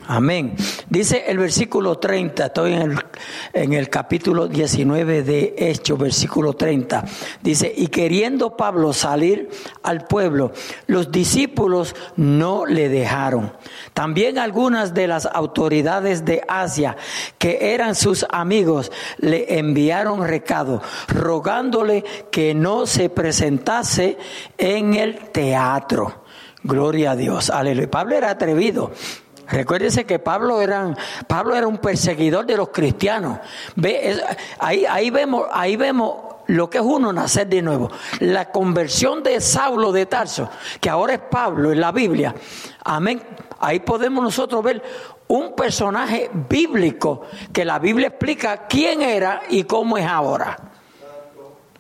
[0.10, 0.56] Amén.
[0.90, 3.00] Dice el versículo 30, estoy en el,
[3.52, 7.04] en el capítulo 19 de Hechos, versículo 30.
[7.42, 9.50] Dice, y queriendo Pablo salir
[9.84, 10.54] al pueblo,
[10.86, 13.52] los discípulos no le dejaron.
[13.94, 16.96] También algunas de las autoridades de Asia,
[17.38, 24.18] que eran sus amigos, le enviaron recado, rogándole que no se presentase
[24.58, 26.24] en el teatro.
[26.64, 27.50] Gloria a Dios.
[27.50, 27.92] Aleluya.
[27.92, 28.92] Pablo era atrevido.
[29.50, 30.94] Recuérdense que Pablo era,
[31.28, 33.40] Pablo era un perseguidor de los cristianos.
[33.76, 34.22] Ve,
[34.60, 36.16] ahí, ahí, vemos, ahí vemos
[36.48, 37.90] lo que es uno nacer de nuevo.
[38.20, 40.50] La conversión de Saulo de Tarso,
[40.82, 42.36] que ahora es Pablo en la Biblia.
[42.84, 43.22] Amén.
[43.60, 44.84] Ahí podemos nosotros ver
[45.28, 50.67] un personaje bíblico que la Biblia explica quién era y cómo es ahora.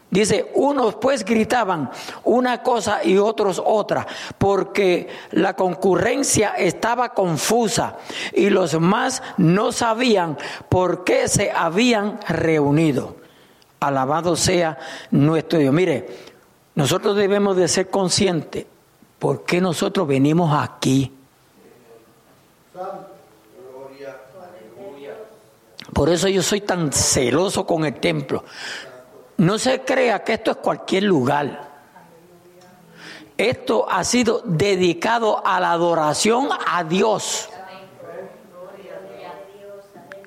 [0.09, 1.91] Dice, unos pues gritaban
[2.23, 7.97] una cosa y otros otra, porque la concurrencia estaba confusa
[8.33, 10.37] y los más no sabían
[10.69, 13.17] por qué se habían reunido.
[13.81, 14.77] Alabado sea
[15.11, 15.73] nuestro Dios.
[15.73, 16.07] Mire,
[16.75, 18.65] nosotros debemos de ser conscientes
[19.19, 21.11] por qué nosotros venimos aquí.
[25.93, 28.43] Por eso yo soy tan celoso con el templo.
[29.37, 31.67] No se crea que esto es cualquier lugar.
[33.37, 37.49] Esto ha sido dedicado a la adoración a Dios.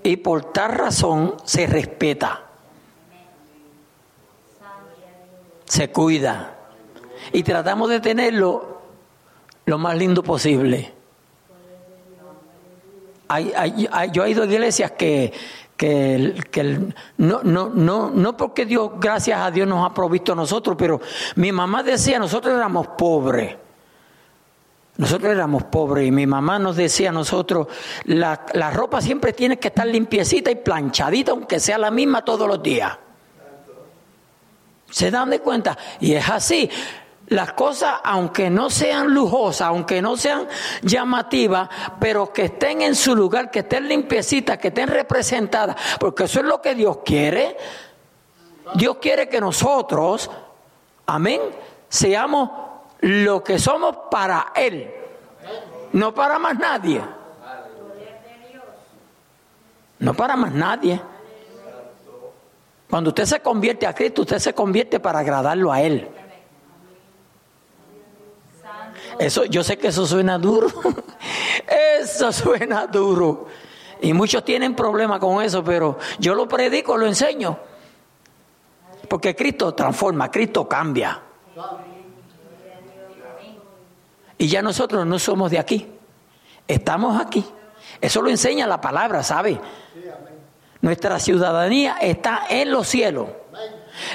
[0.05, 2.43] Y por tal razón se respeta.
[5.65, 6.57] Se cuida.
[7.33, 8.81] Y tratamos de tenerlo
[9.67, 10.93] lo más lindo posible.
[14.13, 15.33] yo he ido a iglesias que
[15.81, 20.37] que, que no, no, no, no porque Dios, gracias a Dios, nos ha provisto a
[20.37, 21.01] nosotros, pero
[21.37, 23.57] mi mamá decía, nosotros éramos pobres.
[24.99, 27.67] Nosotros éramos pobres y mi mamá nos decía nosotros,
[28.05, 32.47] la, la ropa siempre tiene que estar limpiecita y planchadita, aunque sea la misma todos
[32.47, 32.99] los días.
[34.91, 35.79] ¿Se dan de cuenta?
[35.99, 36.69] Y es así
[37.31, 40.49] las cosas, aunque no sean lujosas, aunque no sean
[40.83, 41.69] llamativas,
[42.01, 46.47] pero que estén en su lugar, que estén limpiecitas, que estén representadas, porque eso es
[46.47, 47.57] lo que Dios quiere.
[48.75, 50.29] Dios quiere que nosotros,
[51.07, 51.41] amén,
[51.89, 52.51] seamos
[53.01, 54.91] lo que somos para Él,
[55.93, 57.01] no para más nadie.
[60.01, 61.01] No para más nadie.
[62.89, 66.09] Cuando usted se convierte a Cristo, usted se convierte para agradarlo a Él.
[69.21, 70.69] Eso, yo sé que eso suena duro.
[72.01, 73.49] eso suena duro.
[74.01, 77.59] Y muchos tienen problemas con eso, pero yo lo predico, lo enseño.
[79.07, 81.21] Porque Cristo transforma, Cristo cambia.
[84.39, 85.87] Y ya nosotros no somos de aquí.
[86.67, 87.45] Estamos aquí.
[88.01, 89.61] Eso lo enseña la palabra, ¿sabe?
[90.81, 93.29] Nuestra ciudadanía está en los cielos.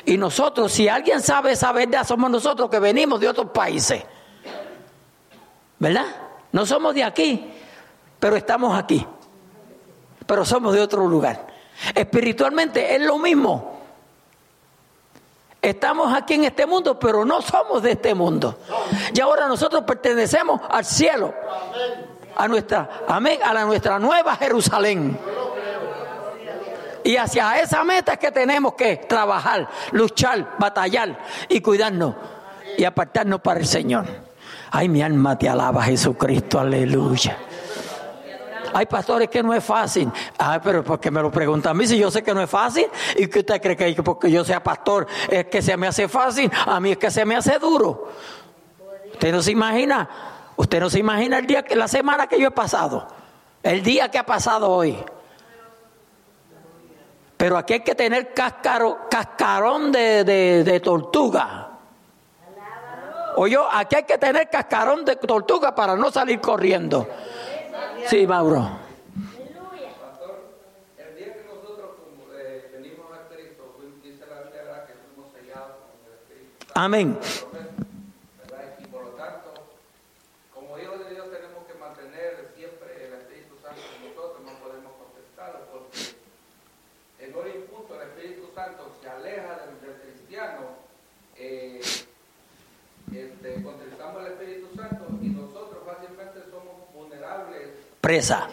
[0.03, 4.03] Y nosotros, si alguien sabe esa verdad, somos nosotros que venimos de otros países.
[5.79, 6.05] ¿Verdad?
[6.51, 7.51] No somos de aquí,
[8.19, 9.05] pero estamos aquí.
[10.25, 11.47] Pero somos de otro lugar.
[11.93, 13.75] Espiritualmente es lo mismo.
[15.61, 18.59] Estamos aquí en este mundo, pero no somos de este mundo.
[19.13, 21.33] Y ahora nosotros pertenecemos al cielo.
[22.37, 25.17] A nuestra, amén, a la nuestra nueva Jerusalén.
[27.03, 31.19] Y hacia esa meta es que tenemos que trabajar, luchar, batallar
[31.49, 32.15] y cuidarnos
[32.77, 34.05] y apartarnos para el Señor.
[34.77, 37.37] Ay, mi alma te alaba, Jesucristo, aleluya.
[38.73, 40.11] Hay pastores que no es fácil.
[40.37, 42.87] Ay, pero porque me lo preguntan a mí si yo sé que no es fácil.
[43.15, 46.51] ¿Y que usted cree que porque yo sea pastor es que se me hace fácil?
[46.65, 48.09] A mí es que se me hace duro.
[49.13, 50.09] Usted no se imagina.
[50.57, 53.07] Usted no se imagina el día que la semana que yo he pasado.
[53.63, 54.97] El día que ha pasado hoy.
[57.37, 61.64] Pero aquí hay que tener cascaro, cascarón de, de tortuga.
[63.37, 67.07] Oye, aquí hay que tener cascarón de tortuga para no salir corriendo.
[68.07, 68.69] Sí, Mauro.
[70.97, 74.85] El día que nosotros como, eh, venimos a Cristo, dice la Biblia ¿verdad?
[74.87, 77.19] que fuimos sellados con el Espíritu Santo, Amén.
[78.39, 78.79] ¿verdad?
[78.79, 79.53] Y por lo tanto,
[80.53, 84.93] como hijos de Dios tenemos que mantener siempre el Espíritu Santo con nosotros, no podemos
[84.95, 86.15] contestarlo, porque
[87.19, 90.85] en un punto el Espíritu Santo se aleja del, del cristiano,
[91.35, 91.81] eh,
[93.13, 97.69] este, contristamos al Espíritu Santo y nosotros fácilmente somos vulnerables
[98.05, 98.47] Presa.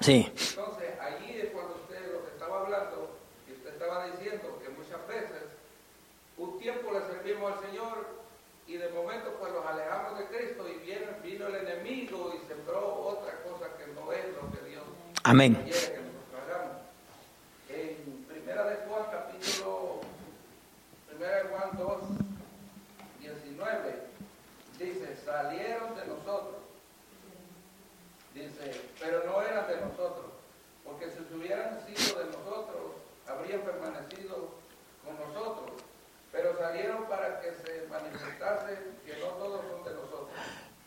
[0.00, 0.30] Sí.
[0.30, 3.16] Entonces, allí es cuando usted lo que estaba hablando,
[3.48, 5.48] y usted estaba diciendo que muchas veces
[6.36, 8.06] un tiempo le servimos al Señor
[8.66, 12.96] y de momento pues los alejamos de Cristo y viene, vino el enemigo y sembró
[12.96, 14.84] otra cosa que no es lo que Dios
[15.22, 15.54] Amén.
[15.54, 16.76] quiere que nosotros hagamos.
[17.70, 20.00] En Primera de Juan, capítulo,
[21.08, 22.02] Primera de Juan 2,
[23.20, 24.02] 19,
[24.78, 26.63] dice, salieron de nosotros.
[28.34, 30.26] Dice, pero no eran de nosotros,
[30.84, 34.50] porque si hubieran sido de nosotros, habrían permanecido
[35.04, 35.80] con nosotros.
[36.32, 40.28] Pero salieron para que se manifestase que no todos son de nosotros.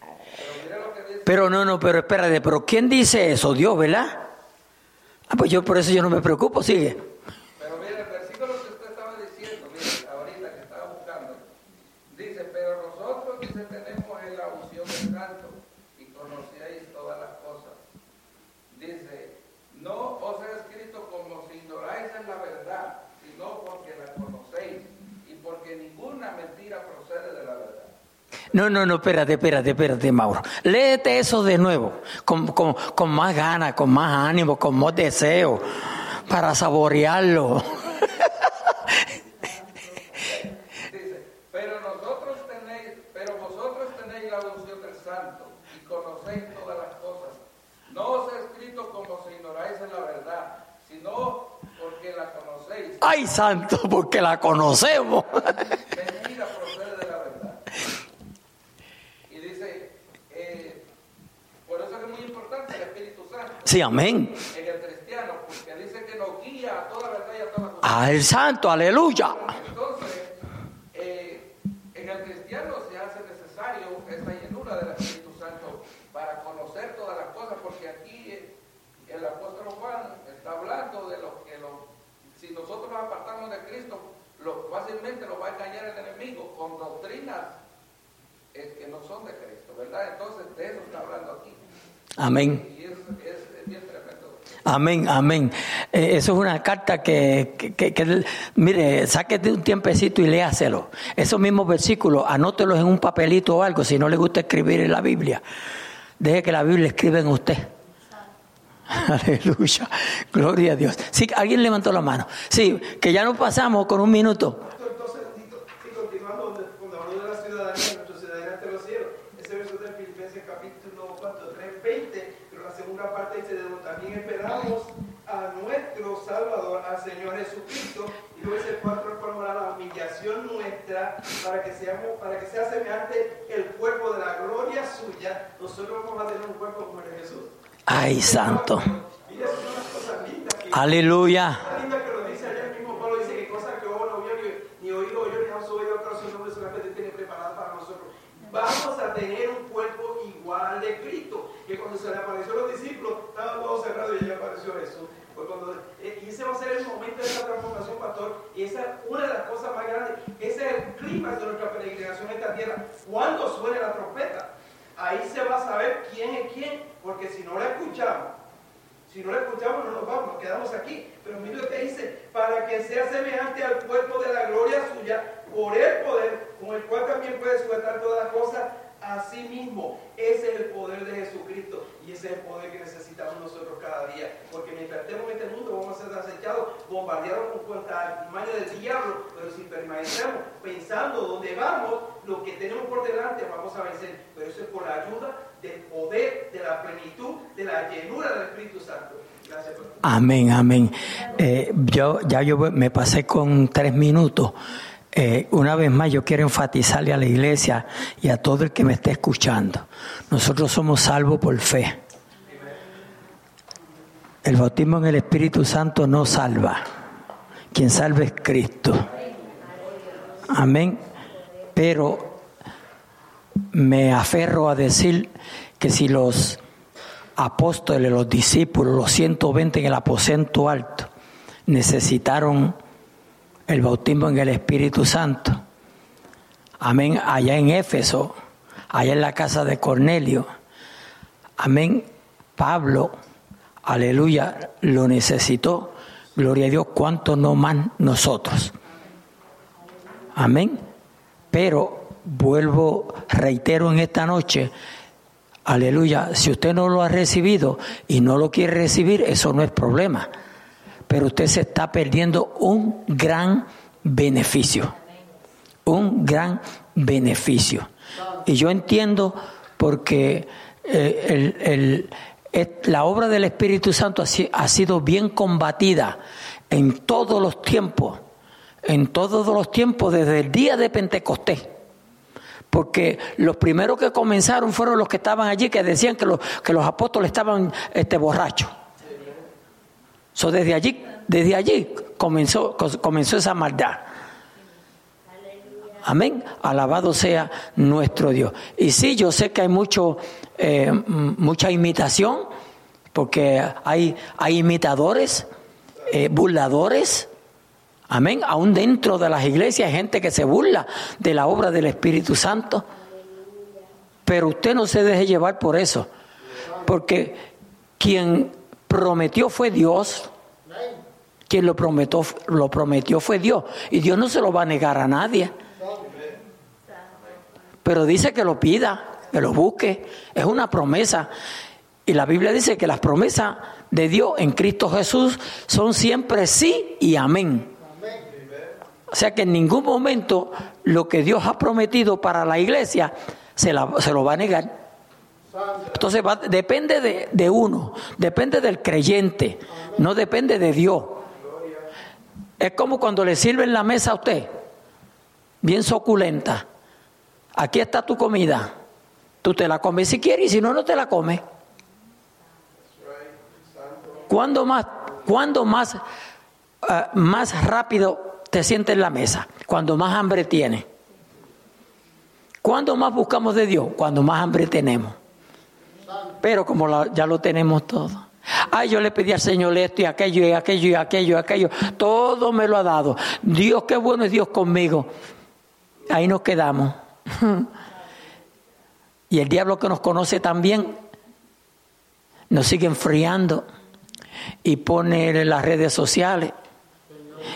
[0.02, 1.22] Pero mire lo que dice.
[1.26, 3.54] Pero no, no, pero espérate, pero ¿quién dice eso?
[3.54, 4.28] Dios, ¿verdad?
[5.30, 6.98] Ah, pues yo por eso yo no me preocupo, sigue.
[7.60, 11.36] Pero mire, el versículo que usted estaba diciendo, mire, ahorita que estaba buscando,
[12.18, 15.50] dice, pero nosotros, dice, tenemos en la unción del santo
[16.00, 17.76] y conocíais todas las cosas.
[18.80, 19.38] Dice,
[19.82, 24.84] no os he escrito como si ignoráis en la verdad, sino porque la conocéis
[25.28, 27.84] y porque ninguna mentira procede de la verdad.
[28.58, 30.42] No, no, no, espérate, espérate, espérate, Mauro.
[30.64, 35.62] Léete eso de nuevo, con, con, con más ganas, con más ánimo, con más deseo,
[36.28, 37.64] para saborearlo.
[40.92, 46.96] Dice, pero nosotros tenéis, pero vosotros tenéis la unción del santo y conocéis todas las
[46.96, 47.38] cosas.
[47.92, 52.98] No os he escrito como si ignoráis en la verdad, sino porque la conocéis.
[53.02, 55.26] Ay, santo, porque la conocemos.
[55.32, 57.60] Mentira procede de la verdad.
[59.30, 59.92] Y dice,
[60.32, 60.84] eh,
[61.68, 64.34] por eso es muy importante el Espíritu Santo Sí, amén.
[64.56, 68.00] en el cristiano, porque dice que nos guía a toda verdad y a toda justicia.
[68.00, 69.36] Al santo, aleluya.
[69.68, 70.30] Entonces,
[70.94, 71.52] eh,
[71.94, 77.28] en el cristiano se hace necesario esta llenura del Espíritu Santo para conocer todas las
[77.36, 78.56] cosas, porque aquí eh,
[79.10, 81.88] el apóstol Juan está hablando de lo que lo,
[82.40, 84.00] si nosotros nos apartamos de Cristo,
[84.46, 87.48] lo, fácilmente nos va a engañar el enemigo con doctrinas
[88.54, 90.14] eh, que no son de Cristo, ¿verdad?
[90.14, 91.54] Entonces, de eso está hablando aquí.
[92.18, 92.76] Amén.
[92.80, 92.92] Y es,
[93.24, 94.40] es, es bien tremendo.
[94.70, 95.50] Amén, amén.
[95.94, 100.90] Eh, eso es una carta que, mire, sáquete un tiempecito y léaselo.
[101.16, 104.92] Esos mismos versículos, anótelos en un papelito o algo, si no le gusta escribir en
[104.92, 105.42] la Biblia.
[106.20, 107.58] Deje que la Biblia escriba en usted.
[108.88, 109.90] Aleluya.
[110.34, 110.98] Gloria a Dios.
[111.12, 112.28] Sí, alguien levantó la mano.
[112.50, 114.68] Sí, que ya nos pasamos con un minuto.
[114.78, 114.98] Dos
[122.98, 124.84] segunda parte dice, de donde también esperamos
[125.28, 128.06] a nuestro Salvador, al Señor Jesucristo,
[128.40, 133.46] y luego el 4 formará la humillación nuestra para que seamos, para que sea semejante
[133.50, 137.20] el cuerpo de la gloria suya, nosotros vamos a tener un cuerpo como el de
[137.20, 137.44] Jesús.
[137.86, 138.82] Ay, santo.
[140.72, 141.52] Aleluya.
[141.52, 144.22] Está linda que lo dice allá el mismo Pablo, dice que cosas que ojo no
[144.22, 147.76] vio ni, ni oído yo ni han subido al corazón no solamente tiene preparada para
[147.76, 148.08] nosotros.
[148.52, 152.56] Vamos a tener un cuerpo igual al de Cristo, que cuando se le apareció a
[152.56, 155.10] los discípulos, estaban todos cerrados y allí apareció Jesús.
[155.36, 158.64] Pues cuando, eh, y ese va a ser el momento de esa transformación, pastor, y
[158.64, 160.14] esa es una de las cosas más grandes.
[160.40, 162.86] Ese es el clima de nuestra peregrinación en esta tierra.
[163.12, 164.50] Cuando suene la trompeta,
[165.10, 168.28] ahí se va a saber quién es quién, porque si no la escuchamos,
[169.12, 171.14] si no la escuchamos, no nos vamos, nos quedamos aquí.
[171.24, 175.76] Pero mira lo dice, para que sea semejante al cuerpo de la gloria suya, por
[175.78, 178.64] el poder, con el cual también puede sujetar todas las cosas
[179.08, 180.00] a sí mismo.
[180.18, 184.08] Ese es el poder de Jesucristo y ese es el poder que necesitamos nosotros cada
[184.08, 184.32] día.
[184.52, 185.78] Porque mientras estemos en este mundo,
[186.90, 191.94] bombardeados con cuanta artimaña del diablo, pero si permanecemos pensando dónde vamos,
[192.26, 194.20] lo que tenemos por delante vamos a vencer.
[194.36, 198.44] Pero eso es por la ayuda del poder, de la plenitud, de la llenura del
[198.50, 199.16] Espíritu Santo.
[199.48, 199.76] Gracias.
[200.02, 200.92] Amén, amén.
[201.38, 204.54] Eh, yo ya yo me pasé con tres minutos.
[205.12, 207.88] Eh, una vez más, yo quiero enfatizarle a la iglesia
[208.22, 209.88] y a todo el que me esté escuchando.
[210.30, 212.02] Nosotros somos salvos por fe.
[214.44, 216.78] El bautismo en el Espíritu Santo no salva.
[217.74, 219.10] Quien salva es Cristo.
[220.50, 221.00] Amén.
[221.74, 222.42] Pero
[223.72, 225.30] me aferro a decir
[225.78, 226.60] que si los
[227.36, 231.10] apóstoles, los discípulos, los 120 en el aposento alto,
[231.66, 232.76] necesitaron
[233.68, 235.52] el bautismo en el Espíritu Santo.
[236.80, 237.20] Amén.
[237.24, 238.34] Allá en Éfeso,
[238.90, 240.48] allá en la casa de Cornelio.
[241.58, 242.04] Amén.
[242.56, 243.12] Pablo,
[243.84, 245.94] aleluya, lo necesitó.
[246.36, 248.74] Gloria a Dios, cuánto no más nosotros.
[250.36, 250.80] Amén.
[251.52, 254.72] Pero vuelvo, reitero en esta noche,
[255.66, 259.72] aleluya, si usted no lo ha recibido y no lo quiere recibir, eso no es
[259.72, 260.30] problema.
[261.08, 263.66] Pero usted se está perdiendo un gran
[264.04, 264.94] beneficio.
[265.86, 266.62] Un gran
[266.96, 267.90] beneficio.
[268.46, 269.34] Y yo entiendo
[269.78, 270.48] porque
[270.84, 272.10] eh,
[272.84, 276.20] la obra del Espíritu Santo ha sido bien combatida
[276.70, 278.20] en todos los tiempos,
[278.84, 281.68] en todos los tiempos desde el día de Pentecostés
[282.70, 286.74] porque los primeros que comenzaron fueron los que estaban allí que decían que los, que
[286.74, 288.70] los apóstoles estaban este, borrachos.
[290.38, 293.98] So, desde allí, desde allí comenzó, comenzó esa maldad.
[296.04, 296.44] Amén.
[296.62, 298.54] Alabado sea nuestro Dios.
[298.78, 300.18] Y sí, yo sé que hay mucho,
[300.60, 302.42] eh, mucha imitación,
[303.14, 305.48] porque hay, hay imitadores,
[306.14, 307.30] eh, burladores.
[308.08, 308.42] Amén.
[308.46, 310.86] Aún dentro de las iglesias hay gente que se burla
[311.18, 312.86] de la obra del Espíritu Santo.
[314.24, 316.08] Pero usted no se deje llevar por eso.
[316.86, 317.36] Porque
[317.98, 318.52] quien
[318.88, 320.30] prometió fue Dios.
[321.48, 323.64] Quien lo prometió, lo prometió fue Dios.
[323.90, 325.52] Y Dios no se lo va a negar a nadie.
[327.84, 330.06] Pero dice que lo pida, que lo busque.
[330.34, 331.30] Es una promesa.
[332.06, 333.58] Y la Biblia dice que las promesas
[333.92, 337.78] de Dios en Cristo Jesús son siempre sí y amén.
[339.10, 340.52] O sea que en ningún momento
[340.84, 343.14] lo que Dios ha prometido para la iglesia
[343.56, 344.87] se, la, se lo va a negar.
[345.94, 349.60] Entonces depende de, uno, depende del creyente,
[349.98, 351.04] no depende de Dios.
[352.60, 354.48] Es como cuando le sirven la mesa a usted,
[355.62, 356.66] bien suculenta.
[357.56, 358.74] Aquí está tu comida.
[359.42, 361.42] Tú te la comes si quieres y si no, no te la comes.
[364.28, 364.86] ¿Cuándo más,
[365.26, 369.48] cuándo más, uh, más rápido te sientes en la mesa?
[369.66, 370.86] Cuando más hambre tienes.
[372.62, 373.88] ¿Cuándo más buscamos de Dios?
[373.96, 375.14] Cuando más hambre tenemos.
[376.42, 378.28] Pero como ya lo tenemos todo.
[378.72, 381.70] Ay, yo le pedí al Señor esto y aquello y aquello y aquello y aquello.
[381.98, 383.18] Todo me lo ha dado.
[383.42, 385.08] Dios, qué bueno es Dios conmigo.
[386.10, 386.94] Ahí nos quedamos.
[389.30, 390.96] Y el diablo que nos conoce también
[392.50, 393.66] nos sigue enfriando
[394.64, 396.54] y pone en las redes sociales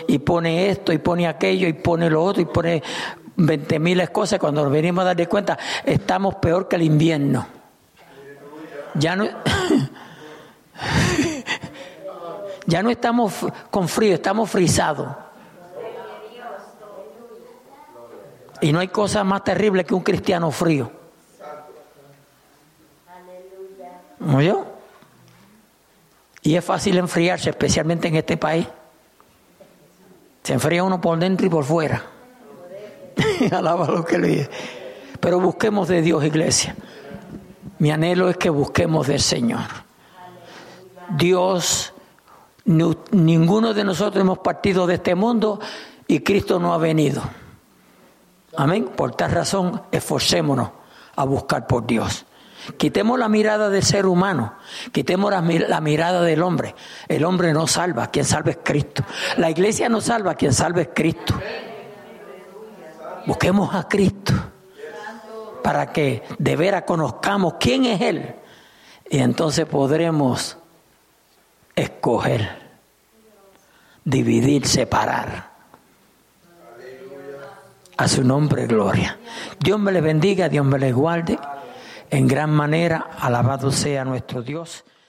[0.06, 2.82] y pone esto y pone aquello y pone lo otro y pone
[3.36, 4.38] veinte miles cosas.
[4.38, 7.46] Cuando nos venimos a dar de cuenta, estamos peor que el invierno.
[8.94, 9.24] Ya no,
[12.66, 13.32] ya no estamos
[13.70, 15.08] con frío, estamos frisados.
[18.60, 20.92] Y no hay cosa más terrible que un cristiano frío.
[24.32, 24.66] ¿Oyó?
[26.42, 28.66] Y es fácil enfriarse, especialmente en este país.
[30.42, 32.04] Se enfría uno por dentro y por fuera.
[33.52, 34.50] Alaba lo que le dice.
[35.20, 36.74] Pero busquemos de Dios, iglesia.
[37.82, 39.64] Mi anhelo es que busquemos del Señor.
[41.16, 41.92] Dios,
[42.64, 45.58] ninguno de nosotros hemos partido de este mundo
[46.06, 47.24] y Cristo no ha venido.
[48.56, 48.88] Amén.
[48.94, 50.70] Por tal razón, esforcémonos
[51.16, 52.24] a buscar por Dios.
[52.76, 54.54] Quitemos la mirada del ser humano,
[54.92, 56.76] quitemos la, la, mirada del hombre.
[57.08, 59.02] El hombre no salva, quien salva es Cristo.
[59.38, 61.34] La iglesia no salva, quien salva es Cristo.
[63.26, 64.51] Busquemos a Cristo
[65.62, 68.34] para que de veras conozcamos quién es Él
[69.08, 70.56] y entonces podremos
[71.76, 72.48] escoger,
[74.04, 75.52] dividir, separar.
[77.98, 79.18] A su nombre, gloria.
[79.60, 81.38] Dios me le bendiga, Dios me le guarde.
[82.10, 84.84] En gran manera, alabado sea nuestro Dios.